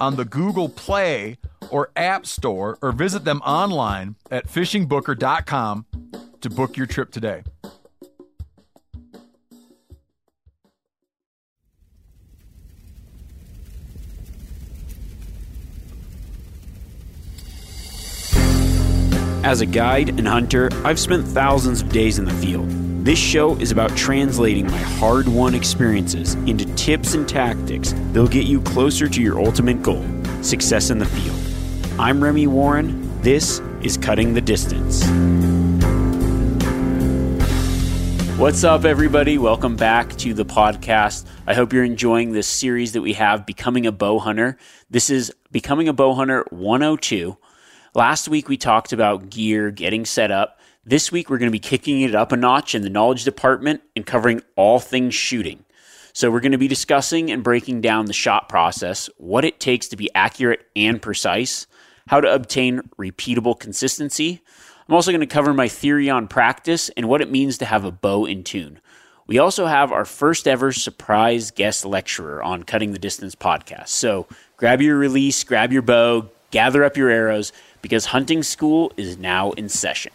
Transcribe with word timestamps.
on 0.00 0.16
the 0.16 0.24
Google 0.24 0.68
Play 0.68 1.38
or 1.70 1.90
App 1.94 2.26
Store 2.26 2.78
or 2.82 2.92
visit 2.92 3.24
them 3.24 3.40
online 3.42 4.16
at 4.30 4.48
fishingbooker.com 4.48 5.86
to 6.40 6.50
book 6.50 6.76
your 6.76 6.86
trip 6.86 7.10
today. 7.10 7.42
As 19.42 19.62
a 19.62 19.66
guide 19.66 20.10
and 20.10 20.28
hunter, 20.28 20.68
I've 20.84 21.00
spent 21.00 21.26
thousands 21.26 21.80
of 21.80 21.88
days 21.88 22.18
in 22.18 22.24
the 22.24 22.34
field. 22.34 22.89
This 23.02 23.18
show 23.18 23.56
is 23.56 23.72
about 23.72 23.96
translating 23.96 24.66
my 24.66 24.76
hard 24.76 25.26
won 25.26 25.54
experiences 25.54 26.34
into 26.34 26.66
tips 26.74 27.14
and 27.14 27.26
tactics 27.26 27.94
that'll 28.08 28.28
get 28.28 28.44
you 28.44 28.60
closer 28.60 29.08
to 29.08 29.22
your 29.22 29.40
ultimate 29.40 29.82
goal 29.82 30.04
success 30.42 30.90
in 30.90 30.98
the 30.98 31.06
field. 31.06 31.98
I'm 31.98 32.22
Remi 32.22 32.46
Warren. 32.46 33.22
This 33.22 33.60
is 33.80 33.96
Cutting 33.96 34.34
the 34.34 34.42
Distance. 34.42 35.02
What's 38.38 38.64
up, 38.64 38.84
everybody? 38.84 39.38
Welcome 39.38 39.76
back 39.76 40.14
to 40.18 40.34
the 40.34 40.44
podcast. 40.44 41.24
I 41.46 41.54
hope 41.54 41.72
you're 41.72 41.84
enjoying 41.84 42.32
this 42.32 42.46
series 42.46 42.92
that 42.92 43.00
we 43.00 43.14
have, 43.14 43.46
Becoming 43.46 43.86
a 43.86 43.92
Bow 43.92 44.18
Hunter. 44.18 44.58
This 44.90 45.08
is 45.08 45.32
Becoming 45.50 45.88
a 45.88 45.94
Bow 45.94 46.12
Hunter 46.12 46.44
102. 46.50 47.38
Last 47.94 48.28
week 48.28 48.50
we 48.50 48.58
talked 48.58 48.92
about 48.92 49.30
gear, 49.30 49.70
getting 49.70 50.04
set 50.04 50.30
up. 50.30 50.59
This 50.84 51.12
week 51.12 51.28
we're 51.28 51.36
going 51.36 51.50
to 51.50 51.52
be 51.52 51.58
kicking 51.58 52.00
it 52.00 52.14
up 52.14 52.32
a 52.32 52.38
notch 52.38 52.74
in 52.74 52.80
the 52.80 52.88
knowledge 52.88 53.24
department 53.24 53.82
and 53.94 54.06
covering 54.06 54.40
all 54.56 54.80
things 54.80 55.14
shooting. 55.14 55.66
So 56.14 56.30
we're 56.30 56.40
going 56.40 56.52
to 56.52 56.58
be 56.58 56.68
discussing 56.68 57.30
and 57.30 57.44
breaking 57.44 57.82
down 57.82 58.06
the 58.06 58.14
shot 58.14 58.48
process, 58.48 59.10
what 59.18 59.44
it 59.44 59.60
takes 59.60 59.88
to 59.88 59.96
be 59.96 60.08
accurate 60.14 60.66
and 60.74 61.02
precise, 61.02 61.66
how 62.08 62.22
to 62.22 62.32
obtain 62.32 62.80
repeatable 62.98 63.60
consistency. 63.60 64.40
I'm 64.88 64.94
also 64.94 65.10
going 65.10 65.20
to 65.20 65.26
cover 65.26 65.52
my 65.52 65.68
theory 65.68 66.08
on 66.08 66.28
practice 66.28 66.88
and 66.96 67.10
what 67.10 67.20
it 67.20 67.30
means 67.30 67.58
to 67.58 67.66
have 67.66 67.84
a 67.84 67.92
bow 67.92 68.24
in 68.24 68.42
tune. 68.42 68.80
We 69.26 69.38
also 69.38 69.66
have 69.66 69.92
our 69.92 70.06
first 70.06 70.48
ever 70.48 70.72
surprise 70.72 71.50
guest 71.50 71.84
lecturer 71.84 72.42
on 72.42 72.62
Cutting 72.62 72.92
the 72.92 72.98
Distance 72.98 73.34
podcast. 73.34 73.88
So 73.88 74.26
grab 74.56 74.80
your 74.80 74.96
release, 74.96 75.44
grab 75.44 75.74
your 75.74 75.82
bow, 75.82 76.30
gather 76.50 76.84
up 76.84 76.96
your 76.96 77.10
arrows 77.10 77.52
because 77.82 78.06
hunting 78.06 78.42
school 78.42 78.94
is 78.96 79.18
now 79.18 79.52
in 79.52 79.68
session. 79.68 80.12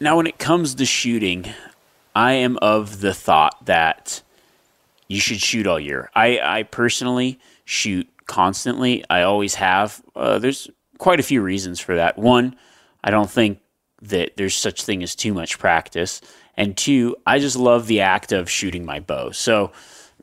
Now, 0.00 0.16
when 0.16 0.28
it 0.28 0.38
comes 0.38 0.74
to 0.76 0.84
shooting, 0.84 1.46
I 2.14 2.32
am 2.34 2.56
of 2.62 3.00
the 3.00 3.12
thought 3.12 3.66
that 3.66 4.22
you 5.08 5.18
should 5.18 5.40
shoot 5.40 5.66
all 5.66 5.80
year. 5.80 6.08
I, 6.14 6.38
I 6.40 6.62
personally 6.62 7.40
shoot 7.64 8.08
constantly. 8.26 9.04
I 9.10 9.22
always 9.22 9.56
have. 9.56 10.00
Uh, 10.14 10.38
there's 10.38 10.70
quite 10.98 11.18
a 11.18 11.24
few 11.24 11.42
reasons 11.42 11.80
for 11.80 11.96
that. 11.96 12.16
One, 12.16 12.54
I 13.02 13.10
don't 13.10 13.30
think 13.30 13.58
that 14.02 14.36
there's 14.36 14.54
such 14.54 14.84
thing 14.84 15.02
as 15.02 15.16
too 15.16 15.34
much 15.34 15.58
practice, 15.58 16.20
and 16.56 16.76
two, 16.76 17.16
I 17.26 17.40
just 17.40 17.56
love 17.56 17.88
the 17.88 18.00
act 18.00 18.30
of 18.30 18.48
shooting 18.48 18.84
my 18.84 19.00
bow. 19.00 19.32
So 19.32 19.72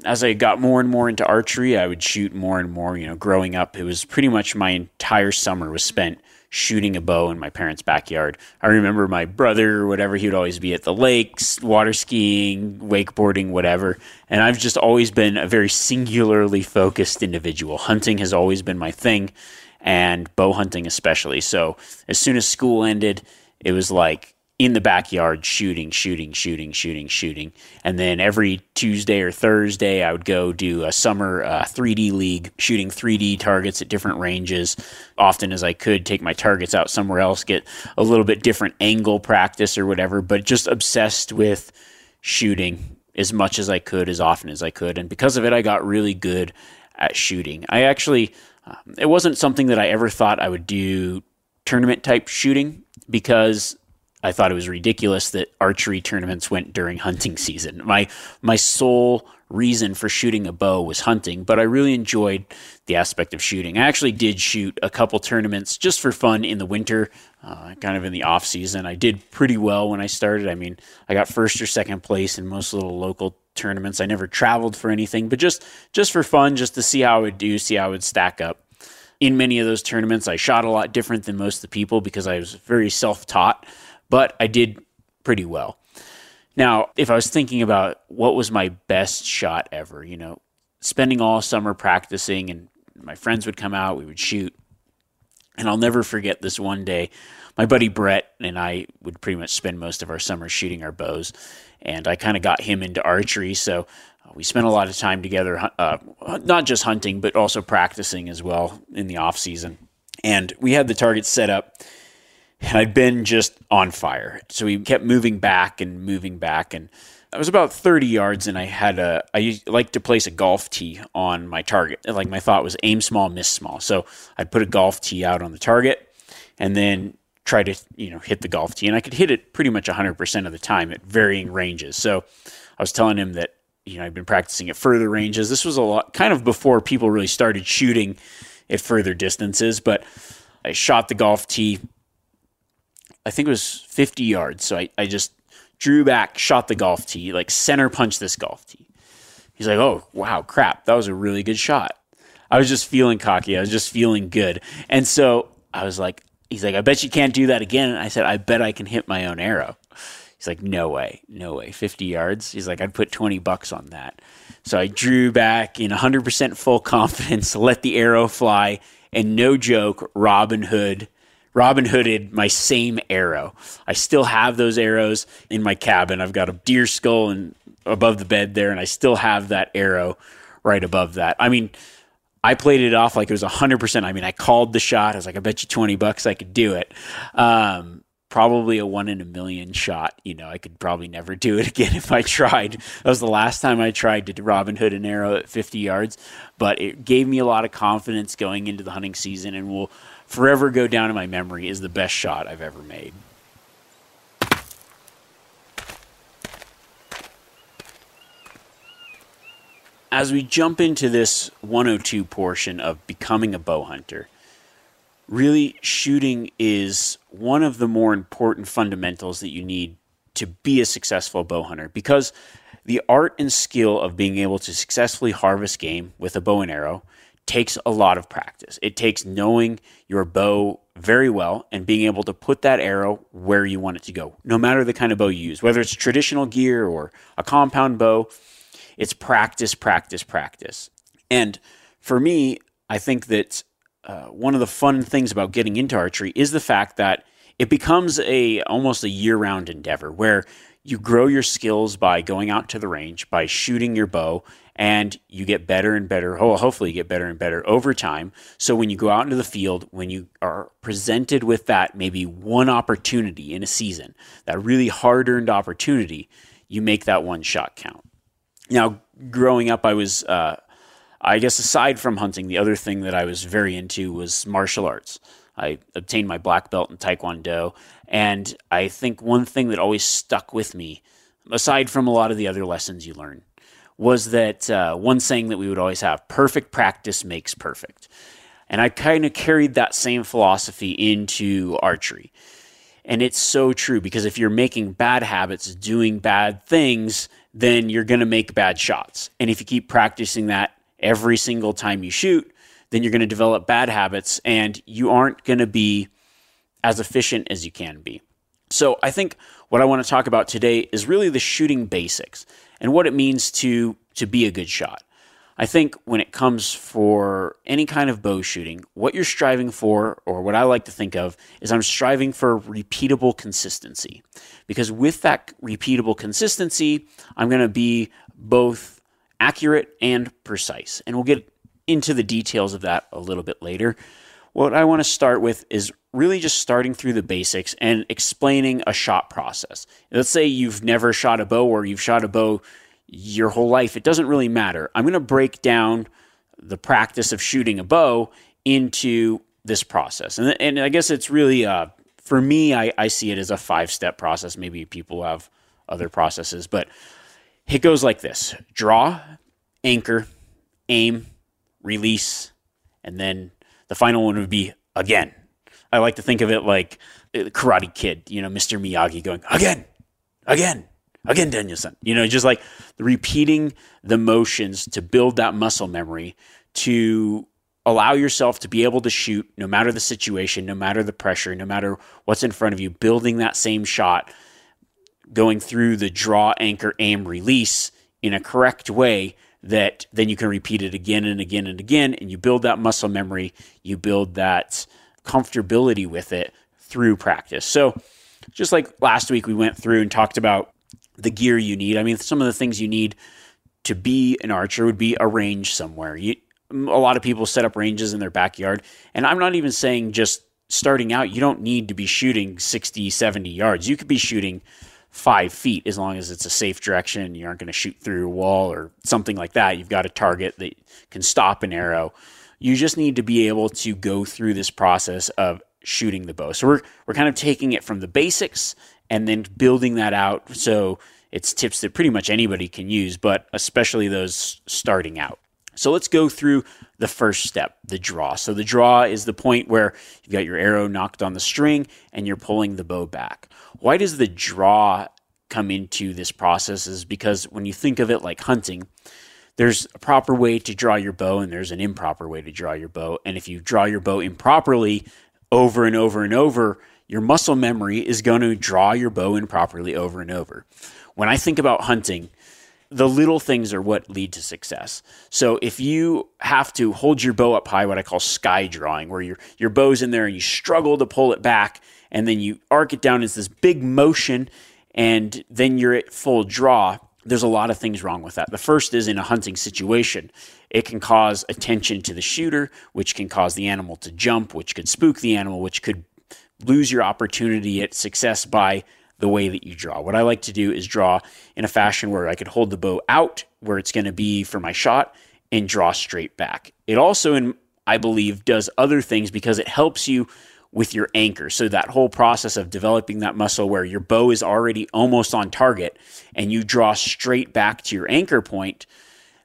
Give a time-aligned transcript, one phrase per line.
[0.05, 2.97] as I got more and more into archery, I would shoot more and more.
[2.97, 6.19] You know, growing up, it was pretty much my entire summer was spent
[6.49, 8.37] shooting a bow in my parents' backyard.
[8.61, 12.79] I remember my brother or whatever, he would always be at the lakes, water skiing,
[12.79, 13.97] wakeboarding, whatever.
[14.29, 17.77] And I've just always been a very singularly focused individual.
[17.77, 19.31] Hunting has always been my thing,
[19.81, 21.41] and bow hunting especially.
[21.41, 23.21] So as soon as school ended,
[23.59, 27.51] it was like in the backyard shooting, shooting, shooting, shooting, shooting.
[27.83, 32.51] And then every Tuesday or Thursday, I would go do a summer uh, 3D league,
[32.57, 34.77] shooting 3D targets at different ranges,
[35.17, 37.65] often as I could, take my targets out somewhere else, get
[37.97, 41.73] a little bit different angle practice or whatever, but just obsessed with
[42.21, 44.97] shooting as much as I could, as often as I could.
[44.97, 46.53] And because of it, I got really good
[46.95, 47.65] at shooting.
[47.67, 48.33] I actually,
[48.65, 51.23] um, it wasn't something that I ever thought I would do
[51.65, 53.75] tournament type shooting because
[54.25, 57.79] I thought it was ridiculous that archery tournaments went during hunting season.
[57.85, 58.07] My
[58.41, 62.43] my sole reason for shooting a bow was hunting, but I really enjoyed
[62.87, 63.77] the aspect of shooting.
[63.77, 67.11] I actually did shoot a couple tournaments just for fun in the winter,
[67.43, 68.87] uh, kind of in the off season.
[68.87, 70.49] I did pretty well when I started.
[70.49, 74.01] I mean, I got first or second place in most little local tournaments.
[74.01, 75.63] I never traveled for anything, but just
[75.93, 78.41] just for fun, just to see how I would do, see how I would stack
[78.41, 78.63] up.
[79.19, 82.01] In many of those tournaments, I shot a lot different than most of the people
[82.01, 83.67] because I was very self taught
[84.09, 84.79] but I did
[85.23, 85.77] pretty well.
[86.55, 90.39] Now, if I was thinking about what was my best shot ever, you know,
[90.79, 94.55] spending all summer practicing and my friends would come out, we would shoot.
[95.57, 97.09] And I'll never forget this one day.
[97.57, 100.91] my buddy Brett and I would pretty much spend most of our summer shooting our
[100.91, 101.33] bows,
[101.81, 103.53] and I kind of got him into archery.
[103.53, 103.87] So
[104.25, 105.97] uh, we spent a lot of time together, uh,
[106.43, 109.77] not just hunting, but also practicing as well in the off season.
[110.23, 111.75] And we had the target set up,
[112.65, 114.41] and I'd been just on fire.
[114.49, 116.89] So we kept moving back and moving back, and
[117.31, 120.69] I was about 30 yards, and I had a I like to place a golf
[120.69, 121.99] tee on my target.
[122.07, 123.79] Like my thought was aim small, miss small.
[123.79, 124.05] So
[124.37, 126.13] I'd put a golf tee out on the target,
[126.57, 129.53] and then try to you know hit the golf tee, and I could hit it
[129.53, 131.95] pretty much 100% of the time at varying ranges.
[131.95, 132.23] So
[132.77, 133.53] I was telling him that
[133.85, 135.49] you know I've been practicing at further ranges.
[135.49, 138.17] This was a lot kind of before people really started shooting
[138.71, 140.03] at further distances, but
[140.63, 141.79] I shot the golf tee
[143.25, 144.63] I think it was 50 yards.
[144.63, 145.33] So I, I just
[145.79, 148.87] drew back, shot the golf tee, like center punch this golf tee.
[149.53, 150.85] He's like, oh, wow, crap.
[150.85, 151.97] That was a really good shot.
[152.51, 153.57] I was just feeling cocky.
[153.57, 154.61] I was just feeling good.
[154.89, 157.89] And so I was like, he's like, I bet you can't do that again.
[157.89, 159.77] And I said, I bet I can hit my own arrow.
[160.37, 161.71] He's like, no way, no way.
[161.71, 162.51] 50 yards.
[162.51, 164.21] He's like, I'd put 20 bucks on that.
[164.63, 168.79] So I drew back in 100% full confidence, let the arrow fly,
[169.13, 171.07] and no joke, Robin Hood
[171.55, 173.55] Robin Hooded my same arrow.
[173.87, 176.21] I still have those arrows in my cabin.
[176.21, 177.55] I've got a deer skull and
[177.85, 180.17] above the bed there, and I still have that arrow
[180.63, 181.37] right above that.
[181.39, 181.69] I mean,
[182.43, 184.05] I played it off like it was hundred percent.
[184.05, 185.15] I mean, I called the shot.
[185.15, 186.93] I was like, I bet you twenty bucks I could do it.
[187.33, 190.19] Um, probably a one in a million shot.
[190.25, 192.73] You know, I could probably never do it again if I tried.
[193.03, 196.17] That was the last time I tried to Robin Hood an arrow at 50 yards,
[196.57, 199.89] but it gave me a lot of confidence going into the hunting season and will
[200.25, 203.13] forever go down in my memory as the best shot I've ever made.
[210.11, 214.29] As we jump into this 102 portion of becoming a bow hunter,
[215.27, 219.97] really shooting is one of the more important fundamentals that you need
[220.35, 222.31] to be a successful bow hunter because
[222.85, 226.71] the art and skill of being able to successfully harvest game with a bow and
[226.71, 227.01] arrow
[227.45, 228.79] takes a lot of practice.
[228.81, 233.65] It takes knowing your bow very well and being able to put that arrow where
[233.65, 235.93] you want it to go, no matter the kind of bow you use, whether it's
[235.93, 238.29] traditional gear or a compound bow.
[238.97, 240.89] It's practice, practice, practice.
[241.29, 241.59] And
[241.99, 242.59] for me,
[242.89, 243.63] I think that
[244.05, 247.25] uh, one of the fun things about getting into archery is the fact that
[247.59, 250.45] it becomes a almost a year-round endeavor where
[250.85, 254.43] you grow your skills by going out to the range, by shooting your bow,
[254.75, 256.39] and you get better and better.
[256.39, 258.31] Oh, hopefully, you get better and better over time.
[258.59, 262.23] So when you go out into the field, when you are presented with that maybe
[262.25, 264.13] one opportunity in a season,
[264.45, 266.29] that really hard-earned opportunity,
[266.67, 268.07] you make that one shot count.
[268.69, 270.57] Now, growing up, I was, uh,
[271.19, 274.85] I guess, aside from hunting, the other thing that I was very into was martial
[274.85, 275.19] arts.
[275.57, 277.73] I obtained my black belt in Taekwondo,
[278.07, 281.01] and I think one thing that always stuck with me,
[281.51, 283.43] aside from a lot of the other lessons you learn,
[283.97, 288.09] was that uh, one saying that we would always have perfect practice makes perfect.
[288.67, 292.31] And I kind of carried that same philosophy into archery.
[293.05, 298.03] And it's so true because if you're making bad habits, doing bad things, then you're
[298.03, 299.29] going to make bad shots.
[299.39, 302.51] And if you keep practicing that every single time you shoot,
[302.89, 306.07] then you're going to develop bad habits and you aren't going to be
[306.85, 308.21] as efficient as you can be.
[308.69, 309.37] So I think
[309.69, 312.45] what I want to talk about today is really the shooting basics
[312.79, 315.01] and what it means to to be a good shot.
[315.57, 320.21] I think when it comes for any kind of bow shooting, what you're striving for,
[320.25, 324.21] or what I like to think of, is I'm striving for repeatable consistency.
[324.67, 329.01] Because with that repeatable consistency, I'm going to be both
[329.39, 331.01] accurate and precise.
[331.07, 331.49] And we'll get
[331.87, 333.95] into the details of that a little bit later.
[334.51, 338.81] What I want to start with is really just starting through the basics and explaining
[338.87, 339.85] a shot process.
[340.11, 342.61] Let's say you've never shot a bow or you've shot a bow
[343.07, 344.89] your whole life, it doesn't really matter.
[344.95, 346.07] I'm going to break down
[346.57, 348.31] the practice of shooting a bow
[348.63, 350.37] into this process.
[350.39, 353.57] And, and I guess it's really, uh, for me, I, I see it as a
[353.57, 354.57] five step process.
[354.57, 355.49] Maybe people have
[355.87, 356.87] other processes, but
[357.67, 359.19] it goes like this draw,
[359.83, 360.27] anchor,
[360.89, 361.27] aim,
[361.83, 362.51] release,
[363.03, 363.51] and then
[363.87, 365.33] the final one would be again.
[365.95, 366.99] I like to think of it like
[367.33, 368.79] uh, Karate Kid, you know, Mr.
[368.79, 369.85] Miyagi going again,
[370.45, 370.85] again,
[371.25, 371.95] again, Daniel-san.
[372.01, 372.61] You know, just like
[372.99, 373.73] repeating
[374.03, 376.35] the motions to build that muscle memory
[376.75, 377.47] to
[377.85, 381.55] allow yourself to be able to shoot no matter the situation, no matter the pressure,
[381.55, 384.31] no matter what's in front of you, building that same shot,
[385.31, 390.47] going through the draw, anchor, aim, release in a correct way that then you can
[390.47, 392.13] repeat it again and again and again.
[392.15, 394.85] And you build that muscle memory, you build that
[395.25, 397.65] comfortability with it through practice.
[397.65, 397.99] So,
[398.51, 400.71] just like last week, we went through and talked about
[401.17, 401.97] the gear you need.
[401.97, 403.15] I mean, some of the things you need
[403.83, 406.15] to be an archer would be a range somewhere.
[406.15, 406.35] You,
[406.71, 410.11] a lot of people set up ranges in their backyard, and I'm not even saying
[410.11, 413.87] just starting out, you don't need to be shooting 60, 70 yards.
[413.87, 414.61] You could be shooting
[415.11, 417.35] five feet as long as it's a safe direction.
[417.35, 419.77] You aren't going to shoot through a wall or something like that.
[419.77, 420.75] You've got a target that
[421.09, 422.13] can stop an arrow.
[422.59, 426.51] You just need to be able to go through this process of shooting the bow.
[426.51, 428.75] So we're we're kind of taking it from the basics
[429.09, 430.55] and then building that out.
[430.55, 430.99] So
[431.31, 435.39] it's tips that pretty much anybody can use, but especially those starting out.
[435.75, 436.63] So let's go through
[436.99, 438.35] the first step, the draw.
[438.35, 439.93] So the draw is the point where
[440.23, 443.49] you've got your arrow nocked on the string and you're pulling the bow back.
[443.79, 445.07] Why does the draw
[445.49, 448.87] come into this process is because when you think of it like hunting,
[449.57, 452.73] there's a proper way to draw your bow and there's an improper way to draw
[452.73, 453.19] your bow.
[453.25, 455.05] And if you draw your bow improperly
[455.51, 459.95] over and over and over, your muscle memory is going to draw your bow improperly
[459.95, 460.65] over and over.
[461.13, 462.29] When I think about hunting,
[462.89, 465.01] the little things are what lead to success.
[465.29, 469.09] So if you have to hold your bow up high, what I call sky drawing,
[469.09, 471.81] where your your bow's in there and you struggle to pull it back,
[472.11, 474.49] and then you arc it down as this big motion,
[474.93, 476.97] and then you're at full draw.
[477.25, 478.51] There's a lot of things wrong with that.
[478.51, 480.31] The first is in a hunting situation,
[480.69, 484.75] it can cause attention to the shooter, which can cause the animal to jump, which
[484.75, 486.05] could spook the animal, which could
[486.63, 488.83] lose your opportunity at success by
[489.19, 490.01] the way that you draw.
[490.01, 491.19] What I like to do is draw
[491.55, 494.43] in a fashion where I could hold the bow out where it's going to be
[494.43, 495.15] for my shot
[495.51, 496.73] and draw straight back.
[496.85, 497.55] It also, in,
[497.87, 500.27] I believe, does other things because it helps you
[500.71, 501.49] with your anchor.
[501.49, 505.49] So that whole process of developing that muscle where your bow is already almost on
[505.49, 505.97] target
[506.35, 508.85] and you draw straight back to your anchor point,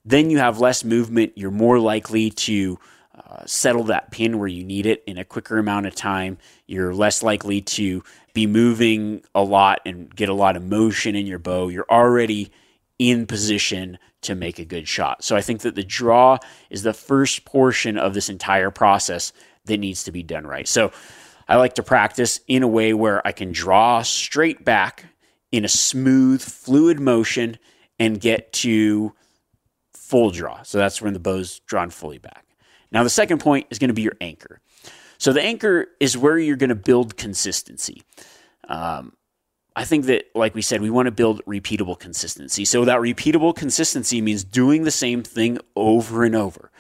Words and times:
then 0.05 0.31
you 0.31 0.39
have 0.39 0.59
less 0.59 0.85
movement. 0.85 1.33
You're 1.37 1.51
more 1.51 1.79
likely 1.79 2.31
to 2.31 2.79
uh, 3.15 3.45
settle 3.47 3.85
that 3.85 4.11
pin 4.11 4.39
where 4.39 4.49
you 4.49 4.65
need 4.65 4.87
it 4.87 5.05
in 5.07 5.19
a 5.19 5.25
quicker 5.25 5.59
amount 5.59 5.87
of 5.87 5.95
time. 5.95 6.39
You're 6.67 6.95
less 6.95 7.23
likely 7.23 7.61
to 7.63 8.03
be 8.33 8.47
moving 8.47 9.23
a 9.35 9.43
lot 9.43 9.81
and 9.85 10.15
get 10.15 10.29
a 10.29 10.35
lot 10.35 10.57
of 10.57 10.65
motion 10.65 11.15
in 11.15 11.27
your 11.27 11.39
bow. 11.39 11.69
You're 11.69 11.91
already 11.91 12.51
in 12.99 13.27
position 13.27 13.99
to 14.23 14.35
make 14.35 14.59
a 14.59 14.65
good 14.65 14.87
shot. 14.87 15.25
So 15.25 15.37
I 15.37 15.41
think 15.41 15.63
that 15.63 15.75
the 15.75 15.83
draw 15.83 16.39
is 16.69 16.83
the 16.83 16.93
first 16.93 17.45
portion 17.45 17.97
of 17.97 18.15
this 18.15 18.29
entire 18.29 18.71
process 18.71 19.33
that 19.67 19.79
needs 19.79 20.05
to 20.05 20.13
be 20.13 20.23
done 20.23 20.47
right. 20.47 20.67
So 20.67 20.93
I 21.49 21.57
like 21.57 21.75
to 21.75 21.83
practice 21.83 22.41
in 22.47 22.63
a 22.63 22.69
way 22.69 22.95
where 22.95 23.27
I 23.27 23.33
can 23.33 23.53
draw 23.53 24.03
straight 24.03 24.65
back 24.65 25.07
in 25.53 25.65
a 25.65 25.69
smooth, 25.69 26.41
fluid 26.41 27.01
motion 27.01 27.59
and 27.99 28.21
get 28.21 28.53
to 28.53 29.15
full 29.93 30.31
draw. 30.31 30.63
So 30.63 30.79
that's 30.79 31.03
when 31.03 31.13
the 31.13 31.21
bow's 31.21 31.61
drawn 31.61 31.91
fully 31.91 32.19
back. 32.19 32.47
Now, 32.93 33.05
the 33.05 33.11
second 33.11 33.39
point 33.39 33.67
is 33.71 33.79
going 33.79 33.89
to 33.89 33.95
be 33.95 34.03
your 34.03 34.17
anchor. 34.21 34.61
So 35.19 35.33
the 35.33 35.43
anchor 35.43 35.87
is 36.01 36.17
where 36.17 36.39
you're 36.39 36.57
going 36.57 36.71
to 36.71 36.75
build 36.75 37.17
consistency. 37.17 38.03
Um, 38.69 39.13
I 39.77 39.85
think 39.85 40.07
that, 40.07 40.27
like 40.35 40.55
we 40.55 40.63
said, 40.63 40.81
we 40.81 40.91
want 40.91 41.07
to 41.07 41.13
build 41.13 41.45
repeatable 41.47 41.99
consistency. 41.99 42.65
So 42.65 42.85
that 42.85 42.99
repeatable 43.01 43.55
consistency 43.55 44.21
means 44.21 44.45
doing 44.45 44.85
the 44.85 44.91
same 44.91 45.23
thing 45.23 45.59
over 45.77 46.25
and 46.25 46.35
over. 46.35 46.71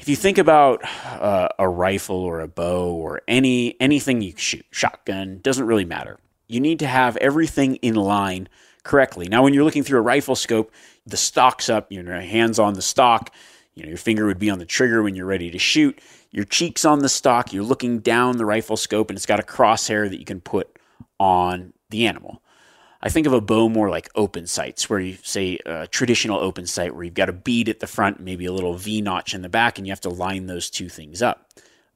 If 0.00 0.08
you 0.08 0.16
think 0.16 0.38
about 0.38 0.82
uh, 1.04 1.48
a 1.58 1.68
rifle 1.68 2.16
or 2.16 2.40
a 2.40 2.48
bow 2.48 2.90
or 2.94 3.20
any 3.28 3.78
anything 3.78 4.22
you 4.22 4.32
shoot, 4.34 4.64
shotgun 4.70 5.40
doesn't 5.42 5.66
really 5.66 5.84
matter. 5.84 6.18
You 6.48 6.58
need 6.58 6.78
to 6.78 6.86
have 6.86 7.18
everything 7.18 7.76
in 7.76 7.96
line 7.96 8.48
correctly. 8.82 9.28
Now, 9.28 9.42
when 9.42 9.52
you're 9.52 9.62
looking 9.62 9.82
through 9.82 9.98
a 9.98 10.02
rifle 10.02 10.36
scope, 10.36 10.72
the 11.04 11.18
stock's 11.18 11.68
up, 11.68 11.92
your 11.92 12.18
hands 12.18 12.58
on 12.58 12.72
the 12.72 12.82
stock, 12.82 13.30
you 13.74 13.82
know, 13.82 13.90
your 13.90 13.98
finger 13.98 14.24
would 14.24 14.38
be 14.38 14.48
on 14.48 14.58
the 14.58 14.64
trigger 14.64 15.02
when 15.02 15.14
you're 15.14 15.26
ready 15.26 15.50
to 15.50 15.58
shoot. 15.58 16.00
Your 16.30 16.46
cheeks 16.46 16.86
on 16.86 17.00
the 17.00 17.08
stock, 17.10 17.52
you're 17.52 17.62
looking 17.62 17.98
down 17.98 18.38
the 18.38 18.46
rifle 18.46 18.78
scope, 18.78 19.10
and 19.10 19.18
it's 19.18 19.26
got 19.26 19.38
a 19.38 19.42
crosshair 19.42 20.08
that 20.08 20.18
you 20.18 20.24
can 20.24 20.40
put 20.40 20.78
on 21.18 21.74
the 21.90 22.06
animal. 22.06 22.42
I 23.02 23.08
think 23.08 23.26
of 23.26 23.32
a 23.32 23.40
bow 23.40 23.68
more 23.68 23.88
like 23.88 24.10
open 24.14 24.46
sights, 24.46 24.90
where 24.90 25.00
you 25.00 25.16
say 25.22 25.58
a 25.64 25.86
traditional 25.86 26.38
open 26.38 26.66
sight, 26.66 26.94
where 26.94 27.04
you've 27.04 27.14
got 27.14 27.28
a 27.30 27.32
bead 27.34 27.68
at 27.68 27.80
the 27.80 27.86
front, 27.86 28.20
maybe 28.20 28.44
a 28.44 28.52
little 28.52 28.74
V 28.74 29.00
notch 29.00 29.34
in 29.34 29.42
the 29.42 29.48
back, 29.48 29.78
and 29.78 29.86
you 29.86 29.92
have 29.92 30.00
to 30.02 30.10
line 30.10 30.46
those 30.46 30.68
two 30.68 30.88
things 30.88 31.22
up. 31.22 31.48